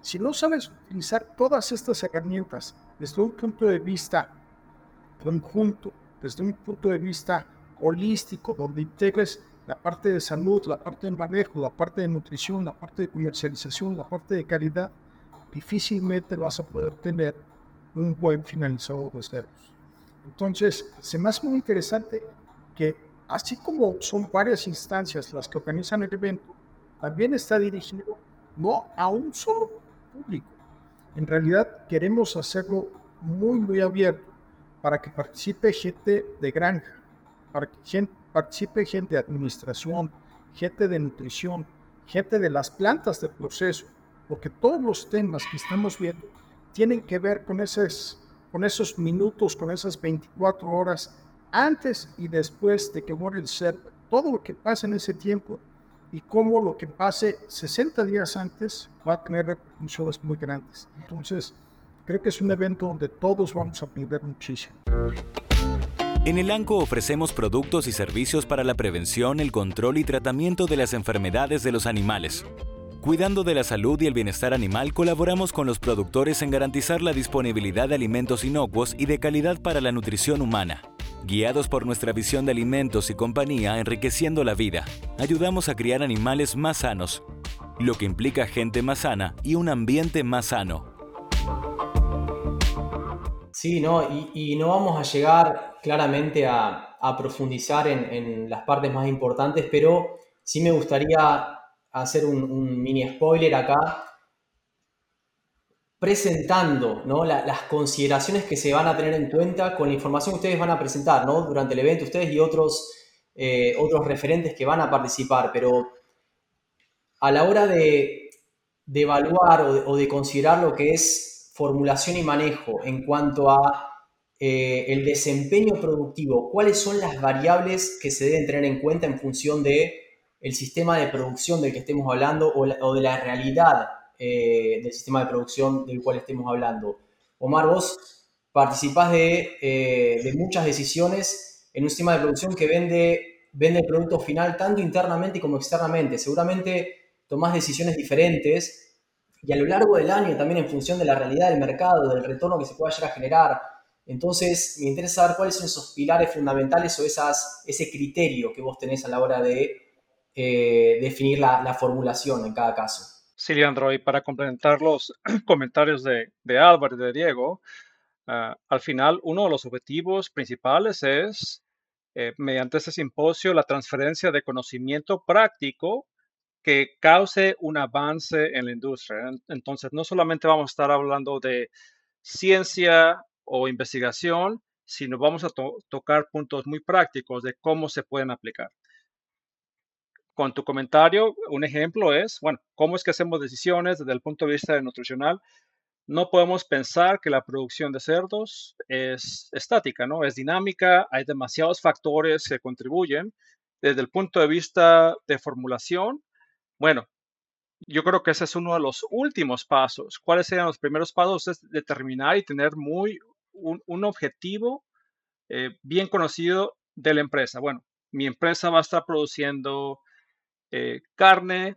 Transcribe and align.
Si 0.00 0.18
no 0.18 0.32
sabes 0.32 0.70
utilizar 0.86 1.26
todas 1.36 1.72
estas 1.72 2.02
herramientas 2.04 2.76
desde 2.98 3.20
un 3.20 3.32
punto 3.32 3.66
de 3.66 3.78
vista 3.80 4.30
conjunto, 5.22 5.92
desde 6.22 6.44
un 6.44 6.52
punto 6.52 6.88
de 6.88 6.98
vista 6.98 7.44
holístico, 7.80 8.54
donde 8.54 8.82
integres 8.82 9.40
la 9.66 9.76
parte 9.76 10.10
de 10.10 10.20
salud, 10.20 10.62
la 10.66 10.78
parte 10.78 11.06
de 11.06 11.16
manejo, 11.16 11.60
la 11.60 11.70
parte 11.70 12.00
de 12.00 12.08
nutrición, 12.08 12.64
la 12.64 12.72
parte 12.72 13.02
de 13.02 13.08
comercialización, 13.08 13.96
la 13.96 14.08
parte 14.08 14.34
de 14.34 14.44
calidad, 14.44 14.90
difícilmente 15.52 16.36
vas 16.36 16.60
a 16.60 16.64
poder 16.64 16.92
tener 16.94 17.34
un 17.94 18.16
buen 18.18 18.44
finalizador 18.44 19.12
de 19.12 19.22
ceros. 19.22 19.72
Entonces, 20.24 20.92
se 21.00 21.18
me 21.18 21.28
hace 21.28 21.46
muy 21.46 21.56
interesante 21.56 22.22
que, 22.74 22.96
así 23.28 23.56
como 23.56 23.96
son 24.00 24.28
varias 24.32 24.66
instancias 24.66 25.32
las 25.32 25.48
que 25.48 25.58
organizan 25.58 26.02
el 26.02 26.12
evento, 26.12 26.54
también 27.00 27.34
está 27.34 27.58
dirigido 27.58 28.18
no 28.56 28.86
a 28.96 29.08
un 29.08 29.32
solo 29.32 29.70
público. 30.12 30.46
En 31.16 31.26
realidad, 31.26 31.86
queremos 31.88 32.36
hacerlo 32.36 32.88
muy, 33.20 33.58
muy 33.58 33.80
abierto 33.80 34.30
para 34.82 35.00
que 35.00 35.10
participe 35.10 35.72
gente 35.72 36.24
de 36.40 36.50
granja, 36.50 36.99
participe 37.52 38.84
gente 38.84 39.14
de 39.14 39.20
administración, 39.20 40.10
gente 40.54 40.88
de 40.88 40.98
nutrición, 40.98 41.66
gente 42.06 42.38
de 42.38 42.50
las 42.50 42.70
plantas 42.70 43.20
de 43.20 43.28
proceso, 43.28 43.86
porque 44.28 44.50
todos 44.50 44.80
los 44.80 45.08
temas 45.08 45.42
que 45.50 45.56
estamos 45.56 45.98
viendo 45.98 46.26
tienen 46.72 47.00
que 47.02 47.18
ver 47.18 47.44
con 47.44 47.60
esos, 47.60 48.20
con 48.52 48.64
esos 48.64 48.98
minutos, 48.98 49.56
con 49.56 49.70
esas 49.70 50.00
24 50.00 50.68
horas 50.68 51.14
antes 51.52 52.08
y 52.16 52.28
después 52.28 52.92
de 52.92 53.04
que 53.04 53.14
muere 53.14 53.40
el 53.40 53.48
ser. 53.48 53.78
Todo 54.08 54.32
lo 54.32 54.42
que 54.42 54.54
pasa 54.54 54.86
en 54.86 54.94
ese 54.94 55.14
tiempo 55.14 55.58
y 56.12 56.20
cómo 56.20 56.60
lo 56.60 56.76
que 56.76 56.86
pase 56.86 57.38
60 57.46 58.04
días 58.04 58.36
antes 58.36 58.90
va 59.06 59.14
a 59.14 59.22
tener 59.22 59.46
repercusiones 59.46 60.22
muy 60.24 60.36
grandes. 60.36 60.88
Entonces, 61.00 61.54
creo 62.04 62.20
que 62.20 62.28
es 62.28 62.40
un 62.40 62.50
evento 62.50 62.86
donde 62.86 63.08
todos 63.08 63.54
vamos 63.54 63.80
a 63.82 63.86
aprender 63.86 64.22
muchísimo. 64.22 64.74
En 66.26 66.36
el 66.36 66.50
ANCO 66.50 66.76
ofrecemos 66.76 67.32
productos 67.32 67.86
y 67.86 67.92
servicios 67.92 68.44
para 68.44 68.62
la 68.62 68.74
prevención, 68.74 69.40
el 69.40 69.50
control 69.50 69.96
y 69.96 70.04
tratamiento 70.04 70.66
de 70.66 70.76
las 70.76 70.92
enfermedades 70.92 71.62
de 71.62 71.72
los 71.72 71.86
animales. 71.86 72.44
Cuidando 73.00 73.42
de 73.42 73.54
la 73.54 73.64
salud 73.64 73.98
y 74.02 74.06
el 74.06 74.12
bienestar 74.12 74.52
animal, 74.52 74.92
colaboramos 74.92 75.50
con 75.54 75.66
los 75.66 75.78
productores 75.78 76.42
en 76.42 76.50
garantizar 76.50 77.00
la 77.00 77.14
disponibilidad 77.14 77.88
de 77.88 77.94
alimentos 77.94 78.44
inocuos 78.44 78.94
y 78.98 79.06
de 79.06 79.18
calidad 79.18 79.62
para 79.62 79.80
la 79.80 79.92
nutrición 79.92 80.42
humana. 80.42 80.82
Guiados 81.24 81.68
por 81.68 81.86
nuestra 81.86 82.12
visión 82.12 82.44
de 82.44 82.52
alimentos 82.52 83.08
y 83.08 83.14
compañía 83.14 83.78
enriqueciendo 83.78 84.44
la 84.44 84.52
vida, 84.52 84.84
ayudamos 85.18 85.70
a 85.70 85.74
criar 85.74 86.02
animales 86.02 86.54
más 86.54 86.78
sanos, 86.78 87.22
lo 87.78 87.94
que 87.94 88.04
implica 88.04 88.46
gente 88.46 88.82
más 88.82 88.98
sana 89.00 89.34
y 89.42 89.54
un 89.54 89.70
ambiente 89.70 90.22
más 90.22 90.46
sano. 90.46 90.84
Sí, 93.52 93.80
no, 93.80 94.06
y, 94.34 94.56
no 94.56 94.68
vamos 94.68 94.98
a 94.98 95.12
llegar 95.12 95.69
claramente 95.82 96.46
a, 96.46 96.86
profundizar 97.16 97.88
en, 97.88 98.48
las 98.50 98.62
partes 98.64 98.92
más 98.92 99.08
importantes, 99.08 99.66
pero 99.70 100.18
sí 100.42 100.60
me 100.60 100.70
gustaría 100.70 101.58
hacer 101.92 102.26
un, 102.26 102.82
mini 102.82 103.08
spoiler 103.08 103.54
acá, 103.54 104.04
presentando 105.98 107.02
¿no? 107.04 107.24
las 107.24 107.62
consideraciones 107.62 108.44
que 108.44 108.56
se 108.56 108.72
van 108.72 108.86
a 108.86 108.96
tener 108.96 109.14
en 109.14 109.30
cuenta 109.30 109.76
con 109.76 109.88
la 109.88 109.94
información 109.94 110.34
que 110.34 110.36
ustedes 110.36 110.58
van 110.58 110.70
a 110.70 110.78
presentar 110.78 111.26
¿no? 111.26 111.42
durante 111.42 111.74
el 111.74 111.80
evento, 111.80 112.04
ustedes 112.04 112.30
y 112.32 112.38
otros, 112.38 112.92
eh, 113.34 113.74
otros 113.78 114.06
referentes 114.06 114.54
que 114.54 114.66
van 114.66 114.80
a 114.80 114.90
participar, 114.90 115.50
pero 115.52 115.88
a 117.20 117.30
la 117.30 117.44
hora 117.44 117.66
de, 117.66 118.30
evaluar 118.92 119.62
o 119.62 119.96
de, 119.96 120.08
considerar 120.08 120.62
lo 120.62 120.74
que 120.74 120.90
es 120.90 121.52
formulación 121.54 122.16
y 122.16 122.22
manejo 122.22 122.82
en 122.82 123.04
cuanto 123.04 123.50
a 123.50 123.89
eh, 124.42 124.86
el 124.88 125.04
desempeño 125.04 125.78
productivo, 125.78 126.50
cuáles 126.50 126.78
son 126.78 126.98
las 126.98 127.20
variables 127.20 127.98
que 128.00 128.10
se 128.10 128.24
deben 128.24 128.46
tener 128.46 128.64
en 128.64 128.80
cuenta 128.80 129.06
en 129.06 129.18
función 129.18 129.62
de 129.62 130.00
el 130.40 130.54
sistema 130.54 130.96
de 130.96 131.08
producción 131.08 131.60
del 131.60 131.74
que 131.74 131.80
estemos 131.80 132.10
hablando 132.10 132.50
o, 132.54 132.94
de 132.94 133.00
la 133.02 133.20
realidad 133.20 133.88
eh, 134.18 134.80
del 134.82 134.92
sistema 134.94 135.20
de 135.20 135.26
producción 135.26 135.84
del 135.84 136.02
cual 136.02 136.16
estemos 136.16 136.50
hablando. 136.50 137.00
Omar, 137.38 137.66
vos 137.66 138.30
participás 138.50 139.12
de, 139.12 139.58
eh, 139.60 140.22
de, 140.24 140.32
muchas 140.32 140.64
decisiones 140.64 141.68
en 141.74 141.84
un 141.84 141.90
sistema 141.90 142.14
de 142.14 142.20
producción 142.20 142.54
que 142.54 142.66
vende, 142.66 143.50
vende 143.52 143.80
el 143.80 143.86
producto 143.86 144.20
final 144.20 144.56
tanto 144.56 144.80
internamente 144.80 145.38
como 145.38 145.58
externamente. 145.58 146.16
Seguramente 146.16 146.94
tomás 147.26 147.52
decisiones 147.52 147.94
diferentes 147.94 148.96
y 149.42 149.52
a 149.52 149.56
lo 149.56 149.66
largo 149.66 149.98
del 149.98 150.10
año 150.10 150.34
también 150.34 150.64
en 150.64 150.68
función 150.68 150.98
de 150.98 151.04
la 151.04 151.14
realidad 151.14 151.50
del 151.50 151.60
mercado, 151.60 152.08
del 152.08 152.24
retorno 152.24 152.58
que 152.58 152.64
se 152.64 152.74
pueda 152.74 152.94
llegar 152.94 153.10
a 153.10 153.14
generar. 153.14 153.69
Entonces, 154.10 154.76
me 154.80 154.88
interesa 154.88 155.22
saber 155.22 155.36
cuáles 155.36 155.54
son 155.54 155.66
esos 155.66 155.92
pilares 155.94 156.34
fundamentales 156.34 156.98
o 156.98 157.04
esas, 157.04 157.62
ese 157.64 157.88
criterio 157.92 158.52
que 158.52 158.60
vos 158.60 158.76
tenés 158.76 159.04
a 159.04 159.08
la 159.08 159.20
hora 159.20 159.40
de 159.40 159.92
eh, 160.34 160.98
definir 161.00 161.38
la, 161.38 161.72
formulación 161.74 162.44
en 162.44 162.52
cada 162.52 162.74
caso. 162.74 163.04
Sí, 163.36 163.54
Leandro, 163.54 163.92
y 163.92 163.98
para 163.98 164.22
complementar 164.22 164.82
los 164.82 165.12
comentarios 165.46 166.02
de, 166.02 166.32
de 166.42 166.58
Álvaro 166.58 166.96
y 166.96 166.98
de 166.98 167.12
Diego, 167.12 167.60
ah, 168.26 168.56
al 168.68 168.80
final 168.80 169.20
uno 169.22 169.44
de 169.44 169.50
los 169.50 169.64
objetivos 169.64 170.28
principales 170.28 171.04
es, 171.04 171.62
eh, 172.16 172.32
mediante 172.36 172.78
este 172.78 172.90
simposio, 172.90 173.54
la 173.54 173.62
transferencia 173.62 174.32
de 174.32 174.42
conocimiento 174.42 175.22
práctico 175.24 176.08
que 176.64 176.96
cause 176.98 177.54
un 177.60 177.76
avance 177.76 178.46
en 178.54 178.64
la 178.64 178.72
industria. 178.72 179.18
Entonces, 179.46 179.90
no 179.92 180.02
solamente 180.02 180.48
vamos 180.48 180.70
a 180.70 180.72
estar 180.72 180.90
hablando 180.90 181.38
de 181.38 181.68
ciencia 182.22 183.24
o 183.44 183.68
investigación, 183.68 184.62
sino 184.84 185.18
vamos 185.18 185.44
a 185.44 185.50
tocar 185.88 186.28
puntos 186.32 186.66
muy 186.66 186.80
prácticos 186.80 187.42
de 187.42 187.54
cómo 187.60 187.88
se 187.88 188.02
pueden 188.02 188.30
aplicar 188.30 188.70
con 190.40 190.54
tu 190.54 190.64
comentario, 190.64 191.34
un 191.50 191.64
ejemplo 191.64 192.14
es, 192.14 192.38
bueno, 192.40 192.58
¿cómo 192.74 192.96
es 192.96 193.04
que 193.04 193.10
hacemos 193.10 193.42
decisiones 193.42 193.98
desde 193.98 194.12
el 194.12 194.22
punto 194.22 194.46
de 194.46 194.52
vista 194.52 194.80
nutricional? 194.80 195.38
No 196.06 196.30
podemos 196.30 196.64
pensar 196.64 197.20
que 197.20 197.28
la 197.28 197.42
producción 197.42 197.92
de 197.92 198.00
cerdos 198.00 198.74
es 198.88 199.50
estática, 199.52 200.06
¿no? 200.06 200.24
Es 200.24 200.36
dinámica, 200.36 201.06
hay 201.10 201.24
demasiados 201.26 201.82
factores 201.82 202.44
que 202.48 202.58
contribuyen. 202.58 203.34
Desde 203.82 204.00
el 204.00 204.08
punto 204.08 204.40
de 204.40 204.46
vista 204.46 205.14
de 205.28 205.38
formulación, 205.38 206.22
bueno, 206.78 207.06
yo 207.86 208.04
creo 208.04 208.22
que 208.22 208.32
ese 208.32 208.44
es 208.44 208.56
uno 208.56 208.74
de 208.74 208.80
los 208.80 209.04
últimos 209.10 209.64
pasos. 209.64 210.18
¿Cuáles 210.18 210.46
serían 210.46 210.66
los 210.66 210.78
primeros 210.78 211.12
pasos? 211.12 211.48
Es 211.48 211.60
determinar 211.70 212.36
y 212.36 212.44
tener 212.44 212.76
muy 212.76 213.18
un, 213.52 214.04
objetivo 214.04 214.84
eh, 215.48 215.70
bien 215.82 216.08
conocido 216.08 216.76
de 216.94 217.14
la 217.14 217.20
empresa. 217.20 217.60
Bueno, 217.60 217.84
mi 218.12 218.26
empresa 218.26 218.70
va 218.70 218.78
a 218.78 218.82
estar 218.82 219.04
produciendo 219.06 220.00
eh, 220.70 221.02
carne, 221.14 221.76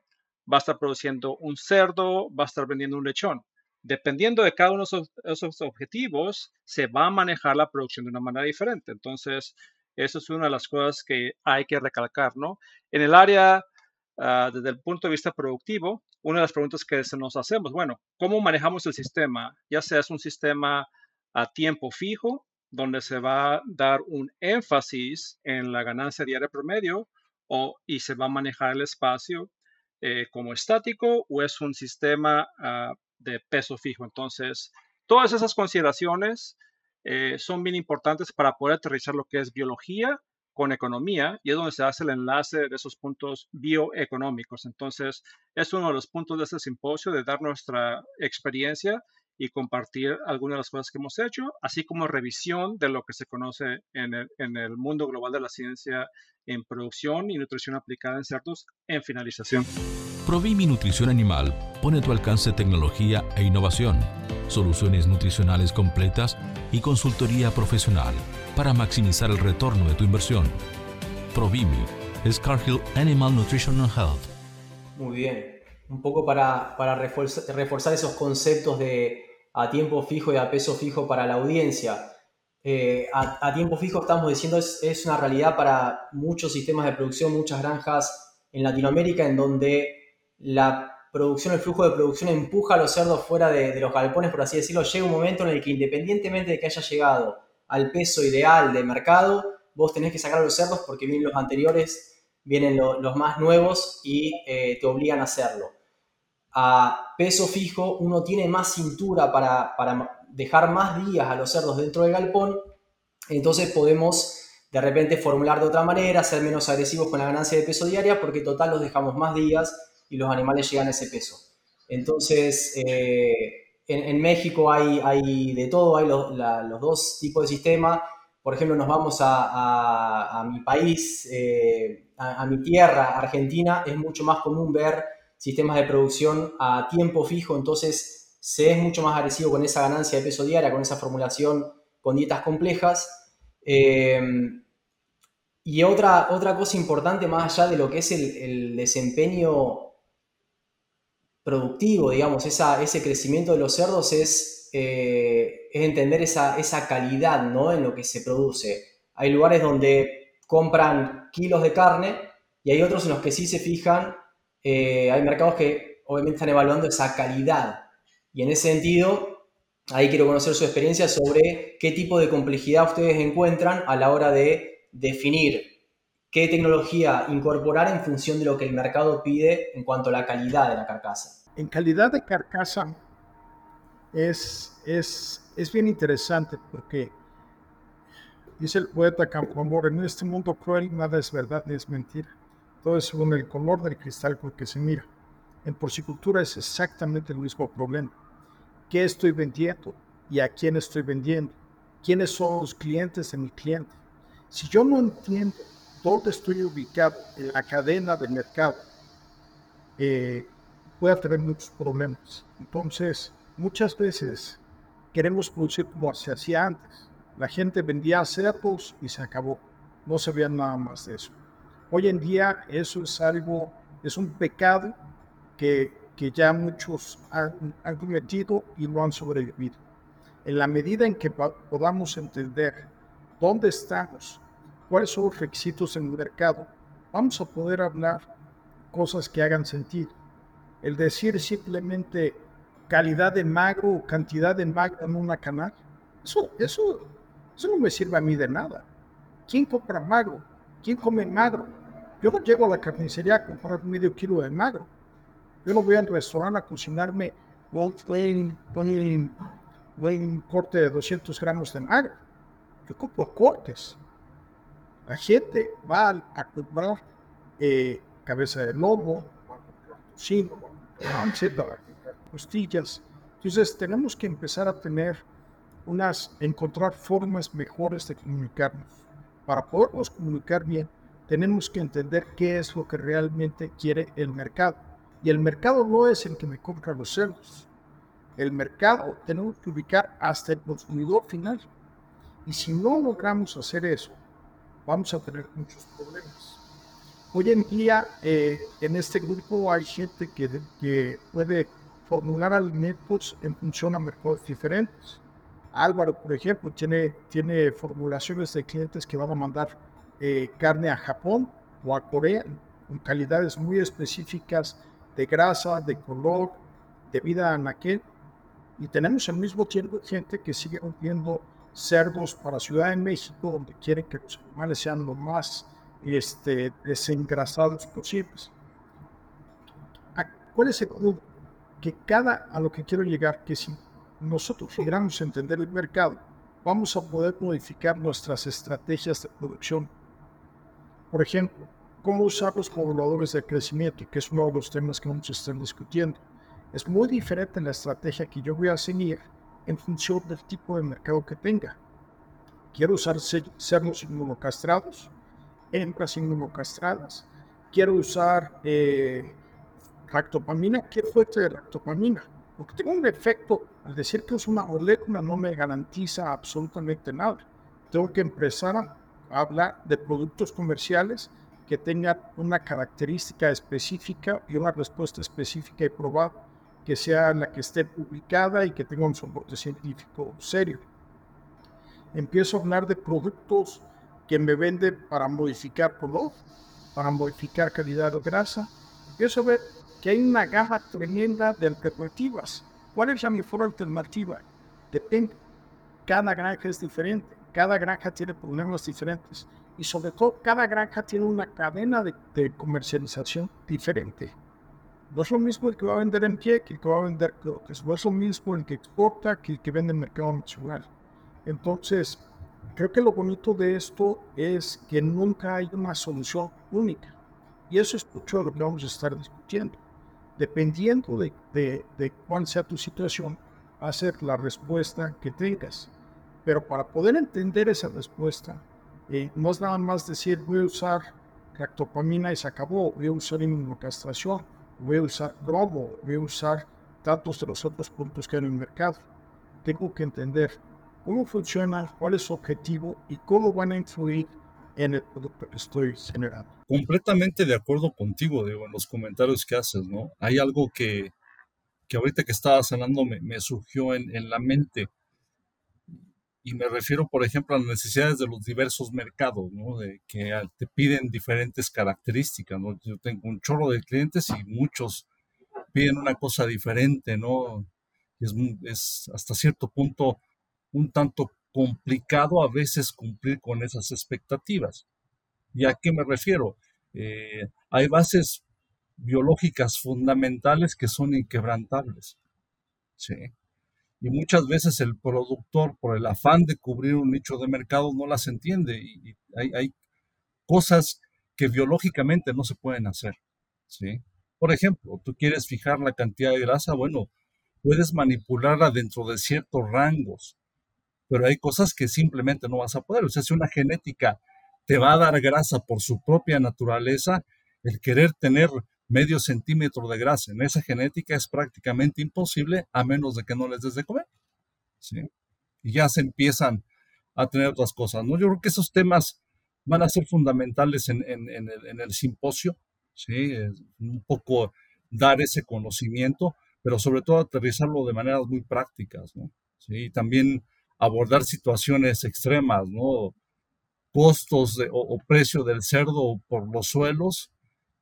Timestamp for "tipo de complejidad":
171.91-172.88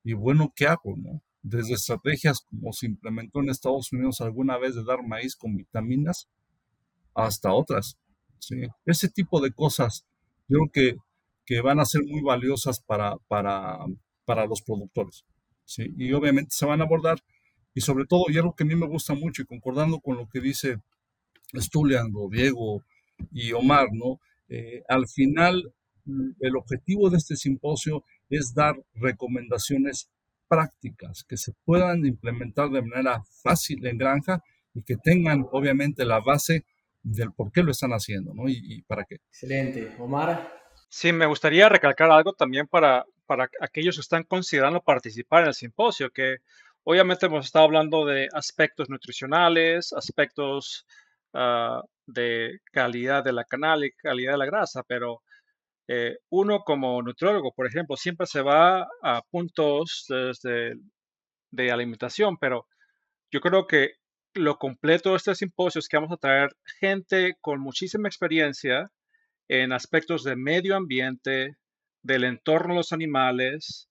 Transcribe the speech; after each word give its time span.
Y 0.03 0.13
bueno, 0.13 0.51
¿qué 0.55 0.67
hago, 0.67 0.95
no? 0.97 1.21
Desde 1.43 1.73
estrategias 1.73 2.41
como 2.49 2.71
se 2.73 2.85
implementó 2.85 3.39
en 3.39 3.49
Estados 3.49 3.91
Unidos 3.91 4.21
alguna 4.21 4.57
vez 4.57 4.75
de 4.75 4.83
dar 4.83 5.03
maíz 5.03 5.35
con 5.35 5.55
vitaminas 5.55 6.29
hasta 7.13 7.53
otras. 7.53 7.97
¿sí? 8.39 8.63
Ese 8.85 9.09
tipo 9.09 9.41
de 9.41 9.51
cosas 9.51 10.05
yo 10.47 10.57
creo 10.57 10.71
que, 10.71 10.97
que 11.45 11.61
van 11.61 11.79
a 11.79 11.85
ser 11.85 12.03
muy 12.03 12.21
valiosas 12.21 12.79
para, 12.81 13.15
para, 13.27 13.79
para 14.25 14.45
los 14.45 14.61
productores. 14.61 15.25
¿sí? 15.65 15.93
Y 15.97 16.13
obviamente 16.13 16.51
se 16.51 16.65
van 16.65 16.81
a 16.81 16.83
abordar. 16.83 17.19
Y 17.73 17.81
sobre 17.81 18.05
todo, 18.05 18.25
y 18.27 18.37
algo 18.37 18.53
que 18.53 18.63
a 18.63 18.67
mí 18.67 18.75
me 18.75 18.87
gusta 18.87 19.13
mucho 19.13 19.41
y 19.41 19.45
concordando 19.45 19.99
con 19.99 20.17
lo 20.17 20.27
que 20.27 20.41
dice 20.41 20.81
Stulian 21.55 22.11
Diego 22.29 22.83
y 23.31 23.53
Omar, 23.53 23.87
¿no? 23.93 24.19
Eh, 24.49 24.83
al 24.89 25.07
final, 25.07 25.73
el 26.39 26.55
objetivo 26.57 27.09
de 27.09 27.17
este 27.17 27.37
simposio 27.37 28.03
es 28.37 28.53
dar 28.53 28.75
recomendaciones 28.93 30.09
prácticas 30.47 31.23
que 31.23 31.37
se 31.37 31.53
puedan 31.63 32.05
implementar 32.05 32.69
de 32.69 32.81
manera 32.81 33.23
fácil 33.43 33.85
en 33.85 33.97
granja 33.97 34.43
y 34.73 34.83
que 34.83 34.97
tengan 34.97 35.45
obviamente 35.51 36.05
la 36.05 36.19
base 36.19 36.65
del 37.03 37.31
por 37.31 37.51
qué 37.51 37.63
lo 37.63 37.71
están 37.71 37.91
haciendo, 37.91 38.33
¿no? 38.33 38.43
Y, 38.47 38.81
para 38.83 39.05
qué. 39.05 39.15
Excelente. 39.29 39.95
Omar. 39.97 40.59
Sí, 40.89 41.13
me 41.13 41.25
gustaría 41.25 41.69
recalcar 41.69 42.11
algo 42.11 42.33
también 42.33 42.67
para, 42.67 43.05
para 43.25 43.49
aquellos 43.61 43.95
que 43.95 44.01
están 44.01 44.23
considerando 44.23 44.81
participar 44.81 45.43
en 45.43 45.47
el 45.47 45.53
simposio, 45.53 46.11
que 46.11 46.37
obviamente 46.83 47.27
hemos 47.27 47.45
estado 47.45 47.65
hablando 47.65 48.05
de 48.05 48.27
aspectos 48.33 48.89
nutricionales, 48.89 49.93
aspectos 49.93 50.85
uh, 51.33 51.81
de 52.05 52.59
calidad 52.71 53.23
de 53.23 53.33
la 53.33 53.45
canal 53.45 53.85
y 53.85 53.91
calidad 53.93 54.33
de 54.33 54.37
la 54.37 54.45
grasa, 54.45 54.83
pero 54.83 55.21
eh, 55.87 56.17
uno 56.29 56.61
como 56.61 57.01
nutriólogo, 57.01 57.51
por 57.53 57.67
ejemplo, 57.67 57.95
siempre 57.97 58.27
se 58.27 58.41
va 58.41 58.87
a 59.03 59.21
puntos 59.29 60.05
de, 60.09 61.71
alimentación, 61.71 62.37
pero 62.37 62.67
yo 63.31 63.41
creo 63.41 63.67
que 63.67 63.91
lo 64.33 64.57
completo 64.57 65.11
de 65.11 65.17
este 65.17 65.35
simposio 65.35 65.79
es 65.79 65.87
que 65.87 65.97
vamos 65.97 66.13
a 66.13 66.17
traer 66.17 66.49
gente 66.79 67.35
con 67.41 67.59
muchísima 67.59 68.07
experiencia 68.07 68.89
en 69.49 69.73
aspectos 69.73 70.23
de 70.23 70.35
medio 70.35 70.75
ambiente, 70.77 71.57
del 72.03 72.23
entorno 72.23 72.73
de 72.73 72.77
los 72.77 72.93
animales, 72.93 73.89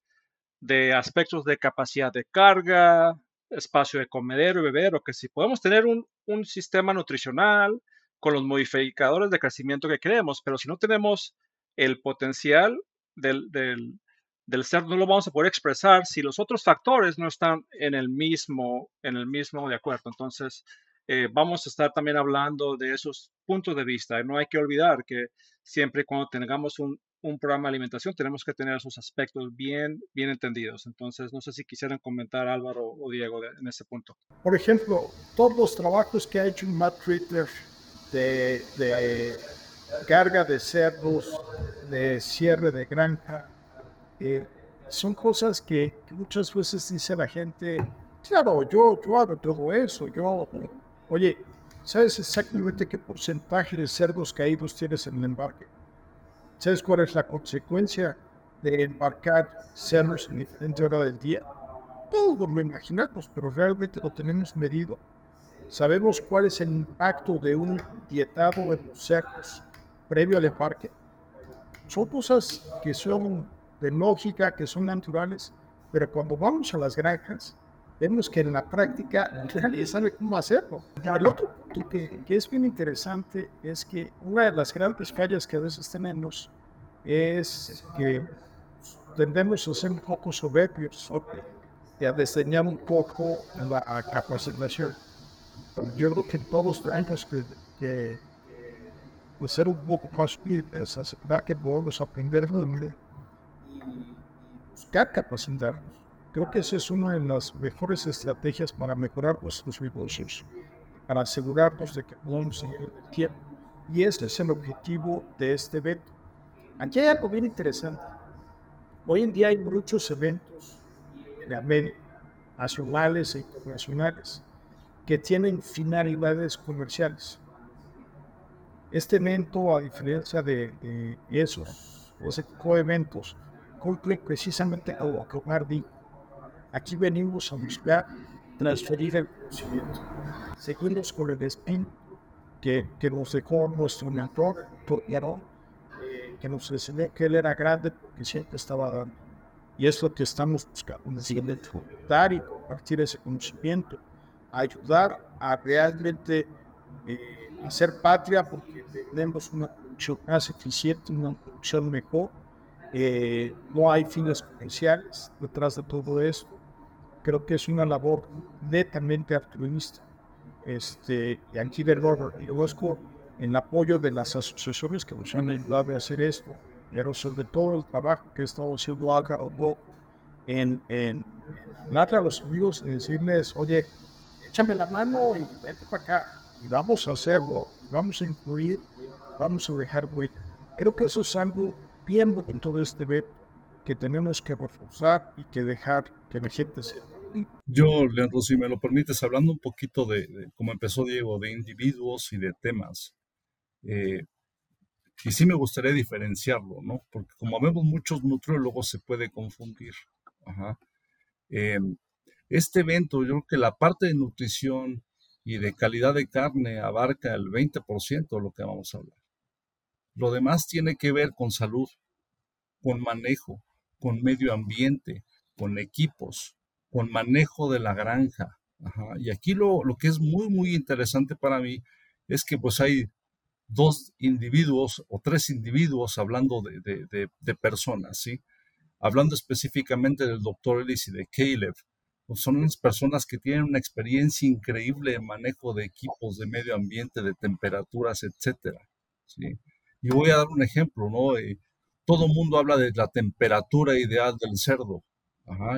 de 0.60 0.94
aspectos 0.94 1.44
de 1.44 1.58
capacidad 1.58 2.12
de 2.12 2.24
carga, 2.30 3.14
espacio 3.50 4.00
de 4.00 4.06
comedero 4.06 4.60
y 4.60 4.64
bebedero, 4.64 5.02
que 5.02 5.12
si 5.12 5.28
podemos 5.28 5.60
tener 5.60 5.86
un, 5.86 6.06
un 6.26 6.44
sistema 6.44 6.94
nutricional 6.94 7.78
con 8.20 8.34
los 8.34 8.44
modificadores 8.44 9.30
de 9.30 9.38
crecimiento 9.38 9.88
que 9.88 9.98
queremos, 9.98 10.40
pero 10.44 10.56
si 10.58 10.68
no 10.68 10.76
tenemos 10.76 11.34
el 11.76 12.00
potencial 12.00 12.78
del, 13.14 13.50
del, 13.50 14.64
ser, 14.64 14.84
no 14.84 14.96
lo 14.96 15.06
vamos 15.06 15.28
a 15.28 15.30
poder 15.30 15.48
expresar 15.48 16.06
si 16.06 16.22
los 16.22 16.38
otros 16.38 16.62
factores 16.62 17.18
no 17.18 17.28
están 17.28 17.64
en 17.72 17.94
el 17.94 18.08
mismo, 18.08 18.90
en 19.02 19.16
el 19.16 19.26
mismo 19.26 19.68
de 19.68 19.76
acuerdo. 19.76 20.10
Entonces, 20.10 20.64
eh, 21.06 21.28
vamos 21.32 21.66
a 21.66 21.70
estar 21.70 21.92
también 21.92 22.16
hablando 22.16 22.76
de 22.76 22.94
esos 22.94 23.30
puntos 23.44 23.76
de 23.76 23.84
vista. 23.84 24.22
No 24.22 24.38
hay 24.38 24.46
que 24.46 24.58
olvidar 24.58 25.04
que 25.04 25.26
siempre 25.62 26.04
cuando 26.04 26.28
tengamos 26.30 26.78
un, 26.78 26.98
un 27.22 27.38
programa 27.38 27.68
de 27.68 27.70
alimentación 27.70 28.14
tenemos 28.14 28.44
que 28.44 28.54
tener 28.54 28.76
esos 28.76 28.96
aspectos 28.98 29.54
bien, 29.54 30.00
bien 30.14 30.30
entendidos. 30.30 30.86
Entonces, 30.86 31.32
no 31.32 31.40
sé 31.40 31.52
si 31.52 31.64
quisieran 31.64 31.98
comentar 31.98 32.48
Álvaro 32.48 32.94
o 32.98 33.10
Diego 33.10 33.40
en 33.44 33.68
ese 33.68 33.84
punto. 33.84 34.16
Por 34.42 34.54
ejemplo, 34.56 35.10
todos 35.36 35.56
los 35.56 35.76
trabajos 35.76 36.26
que 36.26 36.40
ha 36.40 36.46
hecho 36.46 36.66
Matt 36.66 37.06
Ritter 37.06 37.46
de, 38.12 39.36
carga 40.06 40.44
de 40.44 40.58
cerdos, 40.58 41.40
de 41.88 42.20
cierre 42.20 42.70
de 42.70 42.84
granja. 42.84 43.48
Eh, 44.18 44.46
son 44.88 45.14
cosas 45.14 45.60
que, 45.60 45.94
muchas 46.10 46.52
veces 46.52 46.88
dice 46.90 47.14
la 47.14 47.28
gente, 47.28 47.78
claro, 48.26 48.68
yo, 48.68 49.00
yo 49.00 49.18
hago 49.18 49.36
todo 49.36 49.72
eso, 49.72 50.08
yo... 50.08 50.48
Oye, 51.08 51.38
¿sabes 51.82 52.18
exactamente 52.18 52.86
qué 52.86 52.98
porcentaje 52.98 53.76
de 53.76 53.86
cerdos 53.86 54.32
caídos 54.32 54.74
tienes 54.74 55.06
en 55.06 55.18
el 55.18 55.24
embarque? 55.24 55.66
¿Sabes 56.58 56.82
cuál 56.82 57.00
es 57.00 57.14
la 57.14 57.26
consecuencia 57.26 58.16
de 58.62 58.82
embarcar 58.82 59.50
cerdos 59.74 60.28
en 60.30 60.40
diferente 60.40 60.84
hora 60.84 60.98
del 61.00 61.18
día? 61.18 61.42
Todos 62.10 62.48
lo 62.48 62.60
imaginamos, 62.60 63.30
pero 63.34 63.50
realmente 63.50 64.00
lo 64.02 64.10
tenemos 64.10 64.56
medido. 64.56 64.98
Sabemos 65.68 66.20
cuál 66.20 66.46
es 66.46 66.60
el 66.60 66.70
impacto 66.70 67.38
de 67.38 67.54
un 67.54 67.80
dietado 68.08 68.62
de 68.62 68.80
los 68.88 69.00
cerdos 69.00 69.62
previo 70.10 70.38
al 70.38 70.44
embarque. 70.44 70.90
Son 71.86 72.04
cosas 72.06 72.68
que 72.82 72.92
son 72.92 73.46
de 73.80 73.92
lógica, 73.92 74.50
que 74.50 74.66
son 74.66 74.86
naturales, 74.86 75.52
pero 75.92 76.10
cuando 76.10 76.36
vamos 76.36 76.74
a 76.74 76.78
las 76.78 76.96
granjas, 76.96 77.56
vemos 78.00 78.28
que 78.28 78.40
en 78.40 78.52
la 78.52 78.64
práctica 78.64 79.30
nadie 79.54 79.86
sabe 79.86 80.12
cómo 80.12 80.36
hacerlo. 80.36 80.82
El 81.02 81.26
otro 81.28 81.48
punto 81.54 81.88
que, 81.88 82.22
que, 82.26 82.36
es 82.36 82.50
bien 82.50 82.64
interesante 82.64 83.48
es 83.62 83.84
que 83.84 84.12
una 84.22 84.46
de 84.46 84.52
las 84.52 84.74
grandes 84.74 85.12
fallas 85.12 85.46
que 85.46 85.56
a 85.56 85.60
veces 85.60 85.88
tenemos 85.88 86.50
es 87.04 87.84
que 87.96 88.26
tendemos 89.16 89.66
a 89.68 89.74
ser 89.74 89.92
un 89.92 90.00
poco 90.00 90.32
soberbios 90.32 91.10
y 92.00 92.04
a 92.04 92.12
diseñar 92.12 92.66
un 92.66 92.78
poco 92.78 93.38
la 93.54 94.02
capacitación 94.12 94.94
yo 95.96 96.10
creo 96.12 96.26
que 96.26 96.38
todos 96.38 96.82
tenemos 96.82 97.24
que, 97.26 97.44
que 97.78 98.18
ser 99.48 99.68
un 99.68 99.76
poco 99.76 100.08
más 100.16 100.36
firmes, 100.36 100.98
aceptar 100.98 101.44
que 101.44 101.56
podemos 101.56 102.00
aprender 102.00 102.48
y 102.48 102.90
buscar 104.70 105.12
capacitarnos. 105.12 105.82
Creo 106.32 106.50
que 106.50 106.60
esa 106.60 106.76
es 106.76 106.90
una 106.90 107.14
de 107.14 107.20
las 107.20 107.54
mejores 107.54 108.06
estrategias 108.06 108.72
para 108.72 108.94
mejorar 108.94 109.38
nuestros 109.42 109.80
negocios, 109.80 110.44
para 111.06 111.22
asegurarnos 111.22 111.94
de 111.94 112.04
que 112.04 112.14
podemos 112.16 112.58
seguir 112.58 112.80
el 112.80 113.10
tiempo. 113.10 113.36
Y 113.92 114.04
ese 114.04 114.26
es 114.26 114.38
el 114.38 114.50
objetivo 114.50 115.24
de 115.38 115.54
este 115.54 115.78
evento. 115.78 116.12
Aquí 116.78 117.00
hay 117.00 117.08
algo 117.08 117.28
bien 117.28 117.44
interesante. 117.44 118.00
Hoy 119.06 119.22
en 119.22 119.32
día 119.32 119.48
hay 119.48 119.58
muchos 119.58 120.08
eventos 120.10 120.78
de 121.48 121.56
América, 121.56 121.98
nacionales 122.56 123.34
e 123.34 123.40
internacionales, 123.40 124.42
que 125.04 125.18
tienen 125.18 125.60
finalidades 125.60 126.56
comerciales. 126.56 127.40
Este 128.92 129.16
evento, 129.16 129.76
a 129.76 129.80
diferencia 129.80 130.42
de, 130.42 130.72
de 130.80 131.18
esos, 131.30 132.12
ese 132.20 132.42
tipo 132.42 132.74
de 132.74 132.80
eventos, 132.80 133.36
cumple 133.78 134.16
precisamente 134.16 134.96
lo 135.00 135.26
que 135.28 135.36
Omar 135.38 135.66
dijo. 135.66 135.88
Aquí 136.72 136.96
venimos 136.96 137.52
a 137.52 137.56
buscar 137.56 138.06
transferir 138.58 139.16
el 139.16 139.26
conocimiento. 139.26 140.00
Seguimos 140.56 141.12
con 141.12 141.30
el 141.30 141.42
espíritu 141.42 141.90
que, 142.60 142.88
que 142.98 143.10
nos 143.10 143.32
dejó 143.32 143.68
nuestro 143.68 144.10
mentor, 144.10 144.66
Torquero, 144.86 145.40
eh, 146.02 146.36
que 146.38 146.48
nos 146.48 146.70
enseñó 146.70 147.12
que 147.14 147.24
él 147.24 147.34
era 147.36 147.54
grande 147.54 147.90
porque 147.90 148.24
siempre 148.24 148.56
estaba 148.56 148.90
dando. 148.90 149.14
Y 149.78 149.86
es 149.86 150.02
lo 150.02 150.12
que 150.12 150.24
estamos 150.24 150.68
buscando, 150.68 151.10
dar 152.06 152.32
y 152.34 152.40
compartir 152.40 153.00
ese 153.00 153.16
conocimiento, 153.16 153.98
ayudar 154.52 155.26
a 155.40 155.56
realmente 155.56 156.46
eh, 157.06 157.39
hacer 157.64 158.00
patria 158.00 158.44
porque 158.44 158.84
tenemos 159.10 159.52
una 159.52 159.68
producción 159.68 160.18
más 160.26 160.50
eficiente, 160.50 161.12
una 161.12 161.32
producción 161.32 161.90
mejor. 161.90 162.30
Eh, 162.92 163.54
no 163.74 163.90
hay 163.90 164.04
fines 164.04 164.42
comerciales 164.42 165.30
detrás 165.40 165.76
de 165.76 165.82
todo 165.82 166.20
esto. 166.20 166.48
Creo 167.22 167.44
que 167.44 167.54
es 167.54 167.68
una 167.68 167.84
labor 167.84 168.24
netamente 168.68 169.34
altruista. 169.34 170.00
Este, 170.64 171.40
y 171.52 171.58
aquí 171.58 171.82
de 171.82 171.92
y 172.40 172.46
busco 172.46 172.98
en 173.38 173.56
apoyo 173.56 173.98
de 173.98 174.10
las 174.10 174.36
asociaciones 174.36 175.04
que 175.04 175.14
nos 175.14 175.34
han 175.34 175.48
ayudado 175.48 175.94
a 175.94 175.96
hacer 175.96 176.20
esto, 176.20 176.54
pero 176.92 177.14
sobre 177.14 177.44
todo 177.44 177.78
el 177.78 177.84
trabajo 177.86 178.24
que 178.34 178.42
estamos 178.42 178.82
haciendo 178.82 179.14
acá 179.16 179.38
en, 180.46 180.82
en, 180.88 181.24
en 181.90 181.96
a 181.96 182.20
los 182.20 182.42
amigos 182.42 182.82
y 182.84 182.90
decirles, 182.90 183.54
oye, 183.56 183.86
échame 184.46 184.74
la 184.74 184.86
mano 184.86 185.34
y 185.36 185.46
vete 185.62 185.86
para 185.90 186.02
acá 186.02 186.39
y 186.62 186.68
vamos 186.68 187.06
a 187.08 187.12
hacerlo, 187.12 187.68
vamos 187.90 188.20
a 188.22 188.26
incluir, 188.26 188.78
vamos 189.38 189.68
a 189.70 189.74
dejar 189.74 190.06
huella. 190.06 190.32
Creo 190.76 190.94
que 190.94 191.04
eso 191.04 191.20
es 191.20 191.36
algo 191.36 191.74
bien 192.06 192.44
en 192.48 192.60
todo 192.60 192.80
este 192.80 193.04
web 193.04 193.24
que 193.84 193.94
tenemos 193.94 194.40
que 194.42 194.54
reforzar 194.54 195.32
y 195.36 195.44
que 195.44 195.62
dejar 195.62 196.12
que 196.28 196.40
la 196.40 196.48
gente 196.48 196.82
se... 196.82 196.96
Yo, 197.66 198.06
Leandro, 198.06 198.40
si 198.40 198.56
me 198.56 198.68
lo 198.68 198.80
permites, 198.80 199.22
hablando 199.22 199.52
un 199.52 199.58
poquito 199.58 200.04
de, 200.04 200.26
de 200.26 200.50
como 200.56 200.72
empezó 200.72 201.04
Diego, 201.04 201.38
de 201.38 201.52
individuos 201.52 202.32
y 202.32 202.38
de 202.38 202.52
temas, 202.60 203.14
eh, 203.84 204.24
y 205.24 205.32
sí 205.32 205.46
me 205.46 205.54
gustaría 205.54 205.92
diferenciarlo, 205.92 206.80
¿no? 206.82 207.02
Porque 207.10 207.32
como 207.38 207.60
vemos 207.60 207.84
muchos 207.84 208.24
nutriólogos 208.24 208.88
se 208.88 208.98
puede 208.98 209.30
confundir. 209.30 209.92
Ajá. 210.44 210.78
Eh, 211.50 211.78
este 212.48 212.80
evento, 212.80 213.22
yo 213.22 213.28
creo 213.28 213.46
que 213.48 213.56
la 213.58 213.76
parte 213.76 214.06
de 214.06 214.14
nutrición 214.14 215.04
y 215.44 215.58
de 215.58 215.74
calidad 215.74 216.14
de 216.14 216.28
carne 216.28 216.80
abarca 216.80 217.34
el 217.34 217.46
20% 217.50 218.28
de 218.28 218.40
lo 218.40 218.52
que 218.52 218.62
vamos 218.62 218.94
a 218.94 218.98
hablar. 218.98 219.18
Lo 220.14 220.30
demás 220.30 220.66
tiene 220.66 220.96
que 220.96 221.12
ver 221.12 221.30
con 221.34 221.50
salud, 221.50 221.88
con 222.82 223.00
manejo, 223.00 223.62
con 223.98 224.22
medio 224.22 224.52
ambiente, 224.52 225.24
con 225.56 225.78
equipos, 225.78 226.56
con 226.90 227.10
manejo 227.10 227.72
de 227.72 227.80
la 227.80 227.94
granja. 227.94 228.58
Y 229.18 229.30
aquí 229.30 229.54
lo, 229.54 229.84
lo, 229.84 229.96
que 229.96 230.08
es 230.08 230.18
muy, 230.18 230.48
muy 230.48 230.74
interesante 230.74 231.36
para 231.36 231.60
mí 231.60 231.82
es 232.28 232.44
que 232.44 232.58
pues 232.58 232.80
hay 232.80 233.04
dos 233.68 234.12
individuos 234.18 235.04
o 235.08 235.20
tres 235.22 235.50
individuos 235.50 236.18
hablando 236.18 236.62
de, 236.62 237.28
de, 237.40 237.54
personas, 237.54 238.18
¿sí? 238.18 238.40
Hablando 238.98 239.34
específicamente 239.34 240.26
del 240.26 240.40
doctor 240.40 240.82
Ellis 240.82 241.08
y 241.08 241.12
de 241.12 241.26
Caleb, 241.26 241.74
pues, 242.30 242.42
son 242.42 242.58
unas 242.58 242.76
personas 242.76 243.26
que 243.26 243.38
tienen 243.38 243.64
una 243.64 243.80
experiencia 243.80 244.48
increíble 244.48 245.16
en 245.16 245.26
manejo 245.26 245.74
de 245.74 245.84
equipos 245.84 246.38
de 246.38 246.46
medio 246.46 246.76
ambiente, 246.76 247.22
de 247.22 247.34
temperaturas, 247.34 248.22
etcétera. 248.22 248.78
¿sí? 249.26 249.58
Y 250.00 250.10
voy 250.10 250.30
a 250.30 250.36
dar 250.36 250.46
un 250.46 250.62
ejemplo, 250.62 251.10
¿no? 251.10 251.36
Eh, 251.36 251.58
todo 252.04 252.26
el 252.26 252.32
mundo 252.32 252.58
habla 252.58 252.76
de 252.76 252.92
la 252.94 253.08
temperatura 253.08 253.98
ideal 253.98 254.36
del 254.38 254.56
cerdo 254.58 255.02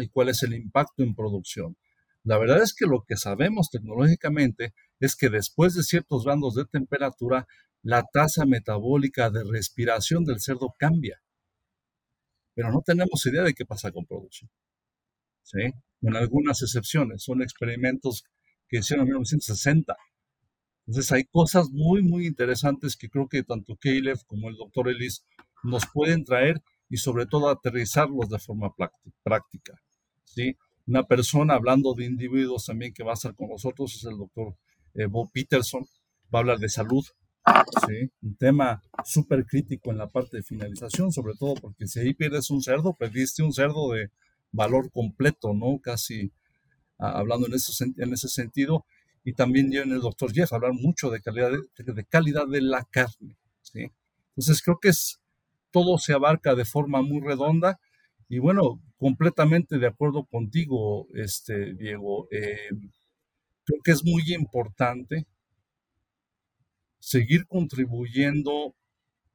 y 0.03 0.09
cuál 0.09 0.29
es 0.29 0.43
el 0.43 0.53
impacto 0.53 1.03
en 1.03 1.15
producción. 1.15 1.79
La 2.23 2.37
verdad 2.37 2.63
es 2.63 2.75
que 2.75 2.85
lo 2.85 3.03
que 3.09 3.17
sabemos 3.17 3.71
tecnológicamente 3.71 4.75
es 5.01 5.17
que 5.17 5.31
después 5.31 5.75
de 5.75 5.83
ciertos 5.83 6.25
grados 6.25 6.55
de 6.55 6.67
temperatura, 6.67 7.47
la 7.83 8.05
tasa 8.13 8.45
metabólica 8.45 9.31
de 9.31 9.43
respiración 9.43 10.27
del 10.27 10.41
cerdo 10.41 10.75
cambia. 10.79 11.23
Pero 12.55 12.71
no 12.71 12.83
tenemos 12.85 13.25
idea 13.25 13.43
de 13.43 13.55
qué 13.55 13.65
pasa 13.65 13.91
con 13.91 14.05
producción. 14.05 14.51
¿Sí? 15.43 15.73
con 16.01 16.17
algunas 16.17 16.63
excepciones. 16.63 17.23
Son 17.23 17.43
experimentos 17.43 18.25
que 18.69 18.79
hicieron 18.79 19.07
en 19.07 19.13
1960. 19.13 19.97
Entonces 20.87 21.13
hay 21.13 21.25
cosas 21.25 21.71
muy, 21.71 22.03
muy 22.03 22.27
interesantes 22.27 22.97
que 22.97 23.09
creo 23.09 23.29
que 23.29 23.45
tanto 23.45 23.77
Caleb 23.77 24.19
como 24.27 24.49
el 24.49 24.57
doctor 24.57 24.89
Ellis 24.89 25.25
nos 25.63 25.85
pueden 25.93 26.25
traer 26.25 26.61
y 26.89 26.97
sobre 26.97 27.27
todo 27.27 27.49
aterrizarlos 27.49 28.29
de 28.29 28.39
forma 28.39 28.75
práctica. 29.23 29.81
¿sí? 30.25 30.57
Una 30.87 31.05
persona 31.05 31.55
hablando 31.55 31.95
de 31.95 32.05
individuos 32.05 32.67
también 32.67 32.93
que 32.93 33.05
va 33.05 33.13
a 33.13 33.15
estar 33.15 33.35
con 33.35 33.49
nosotros 33.49 33.95
es 33.95 34.05
el 34.05 34.19
doctor 34.19 34.57
eh, 34.95 35.07
Bob 35.07 35.31
Peterson, 35.33 35.87
va 36.35 36.39
a 36.39 36.41
hablar 36.41 36.59
de 36.59 36.69
salud, 36.69 37.05
¿sí? 37.87 38.11
un 38.21 38.37
tema 38.37 38.83
súper 39.05 39.47
crítico 39.47 39.91
en 39.91 39.99
la 39.99 40.09
parte 40.09 40.39
de 40.39 40.43
finalización, 40.43 41.13
sobre 41.13 41.35
todo 41.39 41.55
porque 41.55 41.87
si 41.87 42.01
ahí 42.01 42.13
pierdes 42.13 42.51
un 42.51 42.61
cerdo, 42.61 42.95
perdiste 42.95 43.43
un 43.43 43.53
cerdo 43.53 43.93
de 43.93 44.11
valor 44.53 44.91
completo, 44.91 45.55
¿no? 45.55 45.81
Casi 45.81 46.31
ah, 46.99 47.19
hablando 47.19 47.47
en 47.47 47.55
ese, 47.55 47.85
en 47.85 48.13
ese 48.13 48.29
sentido. 48.29 48.85
Y 49.25 49.35
también 49.35 49.71
viene 49.71 49.95
el 49.95 50.01
doctor 50.01 50.33
Jeff 50.33 50.53
hablar 50.53 50.73
mucho 50.73 51.11
de 51.11 51.21
calidad 51.21 51.51
de, 51.51 52.05
calidad 52.05 52.47
de 52.49 52.61
la 52.61 52.85
carne, 52.85 53.37
¿sí? 53.63 53.91
Entonces 54.31 54.63
creo 54.63 54.79
que 54.81 54.89
es, 54.89 55.21
todo 55.71 55.99
se 55.99 56.13
abarca 56.13 56.55
de 56.55 56.65
forma 56.65 57.03
muy 57.03 57.21
redonda 57.21 57.79
y 58.29 58.39
bueno, 58.39 58.83
completamente 58.97 59.79
de 59.79 59.87
acuerdo 59.87 60.25
contigo, 60.25 61.07
este, 61.15 61.75
Diego. 61.75 62.29
Eh, 62.31 62.71
creo 63.65 63.81
que 63.85 63.93
es 63.93 64.05
muy 64.05 64.23
importante 64.33 65.27
seguir 66.99 67.47
contribuyendo 67.47 68.75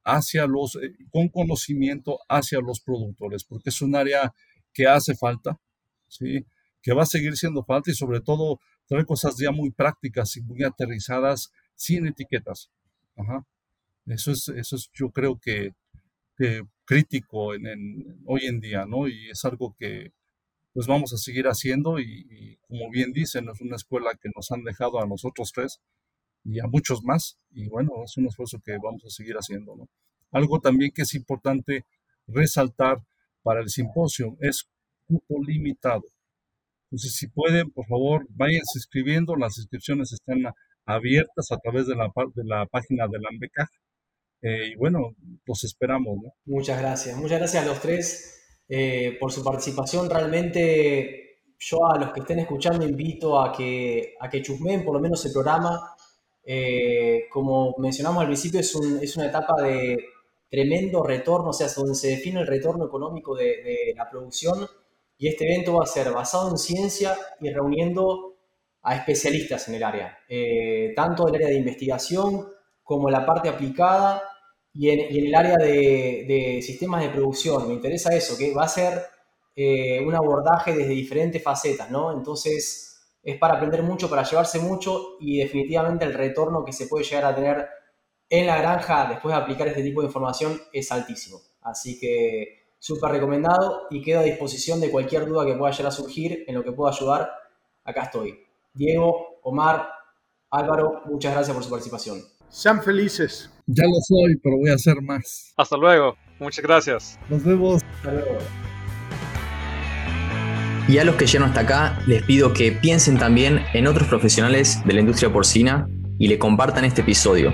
hacia 0.04 0.48
los, 0.48 0.78
eh, 0.78 0.96
con 1.12 1.28
conocimiento 1.28 2.20
hacia 2.30 2.60
los 2.60 2.80
productores, 2.80 3.44
porque 3.44 3.70
es 3.70 3.82
un 3.82 3.96
área 3.96 4.34
que 4.78 4.86
hace 4.86 5.16
falta, 5.16 5.60
¿sí? 6.08 6.46
que 6.84 6.94
va 6.94 7.02
a 7.02 7.08
seguir 7.08 7.36
siendo 7.36 7.64
falta 7.64 7.90
y 7.90 7.96
sobre 7.96 8.22
todo 8.22 8.60
trae 8.86 9.06
cosas 9.06 9.36
ya 9.40 9.50
muy 9.52 9.72
prácticas 9.72 10.38
y 10.38 10.42
muy 10.44 10.64
aterrizadas 10.64 11.52
sin 11.74 12.06
etiquetas. 12.06 12.70
Eso, 14.06 14.32
es, 14.32 14.50
eso 14.50 14.76
es 14.76 14.92
yo 14.94 15.10
creo 15.10 15.40
que, 15.40 15.74
crítico 16.86 17.56
en, 17.56 18.22
hoy 18.28 18.46
en 18.46 18.60
día, 18.60 18.86
¿no? 18.86 19.08
Y 19.08 19.32
es 19.32 19.44
algo 19.46 19.76
que 19.80 20.14
pues 20.74 20.86
vamos 20.86 21.12
a 21.12 21.18
seguir 21.18 21.48
haciendo 21.48 22.00
y, 22.00 22.60
como 22.68 22.92
bien 22.92 23.12
dicen, 23.12 23.50
es 23.50 23.60
una 23.60 23.78
escuela 23.78 24.12
que 24.22 24.30
nos 24.36 24.52
han 24.52 24.64
dejado 24.64 25.02
a 25.02 25.08
nosotros 25.08 25.52
tres 25.52 25.82
y 26.44 26.60
a 26.60 26.68
muchos 26.68 27.04
más 27.04 27.40
y 27.50 27.68
bueno, 27.68 28.04
es 28.06 28.16
un 28.18 28.28
esfuerzo 28.28 28.62
que 28.64 28.78
vamos 28.78 29.04
a 29.04 29.10
seguir 29.10 29.38
haciendo, 29.38 29.76
¿no? 29.76 29.90
Algo 30.32 30.60
también 30.60 30.92
que 30.92 31.02
es 31.02 31.16
importante 31.16 31.84
resaltar 32.28 33.02
para 33.44 33.62
el 33.62 33.70
simposio. 33.70 34.38
Es 34.40 34.68
cupo 35.08 35.42
limitado. 35.44 36.04
Entonces, 36.90 37.16
si 37.16 37.28
pueden, 37.28 37.72
por 37.72 37.86
favor, 37.88 38.26
vayan 38.30 38.62
escribiendo. 38.76 39.36
Las 39.36 39.58
inscripciones 39.58 40.14
están 40.14 40.44
abiertas 40.86 41.52
a 41.52 41.58
través 41.58 41.88
de 41.88 41.96
la, 41.96 42.10
de 42.34 42.44
la 42.46 42.66
página 42.66 43.08
de 43.08 43.20
la 43.20 43.30
AMBECAJ. 43.32 43.68
Eh, 44.42 44.68
y 44.72 44.76
bueno, 44.76 45.16
los 45.46 45.64
esperamos. 45.64 46.18
Muchas 46.46 46.80
gracias. 46.80 47.18
Muchas 47.18 47.40
gracias 47.40 47.64
a 47.64 47.68
los 47.68 47.82
tres 47.82 48.62
eh, 48.70 49.18
por 49.20 49.32
su 49.32 49.44
participación. 49.44 50.10
Realmente 50.10 51.42
yo 51.60 51.86
a 51.86 51.98
los 51.98 52.12
que 52.12 52.22
estén 52.22 52.40
escuchando 52.40 52.88
invito 52.88 53.40
a 53.40 53.52
que, 53.52 54.14
a 54.20 54.30
que 54.30 54.42
chusmen 54.42 54.86
por 54.86 54.94
lo 54.94 55.02
menos 55.02 55.26
el 55.26 55.34
programa. 55.34 55.96
Eh, 56.44 57.26
como 57.30 57.76
mencionamos 57.80 58.22
al 58.22 58.28
principio, 58.28 58.62
es, 58.62 58.74
un, 58.76 59.00
es 59.02 59.18
una 59.18 59.28
etapa 59.28 59.62
de, 59.62 59.98
tremendo 60.50 61.04
retorno, 61.04 61.50
o 61.50 61.54
sea, 61.54 61.68
donde 61.76 61.96
se 61.96 62.10
define 62.10 62.42
el 62.42 62.48
retorno 62.48 62.86
económico 62.86 63.36
de, 63.36 63.94
la 63.96 64.10
producción. 64.10 64.68
Y 65.18 65.28
este 65.28 65.46
evento 65.46 65.76
va 65.76 65.84
a 65.84 65.88
ser 65.88 66.12
basado 66.12 66.50
en 66.50 66.58
ciencia 66.58 67.18
y 67.42 67.50
reuniendo 67.50 68.36
a 68.84 68.96
especialistas 68.96 69.68
en 69.68 69.76
el 69.76 69.84
área, 69.84 70.18
eh, 70.30 70.94
tanto 70.96 71.28
en 71.28 71.36
el 71.36 71.42
área 71.42 71.50
de 71.50 71.60
investigación 71.60 72.48
como 72.84 73.10
la 73.10 73.26
parte 73.26 73.50
aplicada 73.50 74.24
y 74.72 74.90
en, 74.90 75.26
el 75.26 75.36
área 75.36 75.58
de, 75.58 76.60
sistemas 76.62 77.02
de 77.02 77.10
producción. 77.10 77.68
Me 77.68 77.74
interesa 77.74 78.16
eso, 78.16 78.38
que 78.38 78.54
va 78.54 78.64
a 78.64 78.68
ser 78.70 79.02
eh, 79.56 80.02
un 80.06 80.14
abordaje 80.14 80.74
desde 80.74 80.92
diferentes 80.92 81.42
facetas, 81.42 81.90
¿no? 81.90 82.14
Entonces 82.14 82.88
es 83.24 83.38
para 83.38 83.56
aprender 83.56 83.84
mucho, 83.84 84.10
para 84.10 84.24
llevarse 84.24 84.60
mucho 84.60 85.18
y 85.20 85.40
definitivamente 85.40 86.06
el 86.06 86.14
retorno 86.14 86.64
que 86.64 86.72
se 86.72 86.88
puede 86.88 87.04
llegar 87.04 87.26
a 87.26 87.36
tener 87.36 87.68
en 88.30 88.48
la 88.48 88.58
granja 88.58 89.08
después 89.10 89.36
de 89.36 89.42
aplicar 89.42 89.68
este 89.68 89.84
tipo 89.84 90.02
de 90.02 90.08
información 90.08 90.60
es 90.74 90.92
altísimo. 90.92 91.40
Así 91.62 92.00
que 92.00 92.74
súper 92.80 93.12
recomendado 93.12 93.88
y 93.90 94.02
quedo 94.02 94.20
a 94.20 94.24
disposición 94.24 94.80
de 94.80 94.92
cualquier 94.92 95.26
duda 95.26 95.46
que 95.46 95.54
pueda 95.54 95.72
llegar 95.72 95.88
a 95.88 95.96
surgir 95.96 96.44
en 96.48 96.56
lo 96.56 96.64
que 96.64 96.72
pueda 96.72 96.94
ayudar. 96.94 97.30
Acá 97.84 98.04
estoy. 98.04 98.40
Diego, 98.74 99.40
Omar, 99.44 99.88
Álvaro, 100.50 101.02
muchas 101.06 101.34
gracias 101.34 101.56
por 101.56 101.64
su 101.64 101.70
participación. 101.70 102.22
Sean 102.50 102.82
felices. 102.82 103.52
Ya 103.66 103.84
lo 103.84 104.00
soy, 104.08 104.38
pero 104.42 104.58
voy 104.58 104.70
a 104.70 104.76
hacer 104.76 105.02
más. 105.02 105.54
Hasta 105.58 105.76
luego. 105.78 106.16
Muchas 106.40 106.64
gracias. 106.64 107.20
Nos 107.30 107.44
vemos. 107.44 107.82
Hasta 107.84 108.14
luego. 108.14 108.38
Y 110.88 111.00
a 111.00 111.04
los 111.04 111.16
que 111.16 111.26
llegaron 111.26 111.50
hasta 111.50 111.62
acá, 111.62 112.00
les 112.08 112.24
pido 112.24 112.54
que 112.54 112.72
piensen 112.72 113.18
también 113.18 113.66
en 113.74 113.88
otros 113.88 114.08
profesionales 114.08 114.80
de 114.86 114.94
la 114.94 115.02
industria 115.02 115.34
porcina 115.34 115.90
y 116.18 116.30
le 116.30 116.40
compartan 116.40 116.86
este 116.86 117.02
episodio, 117.02 117.54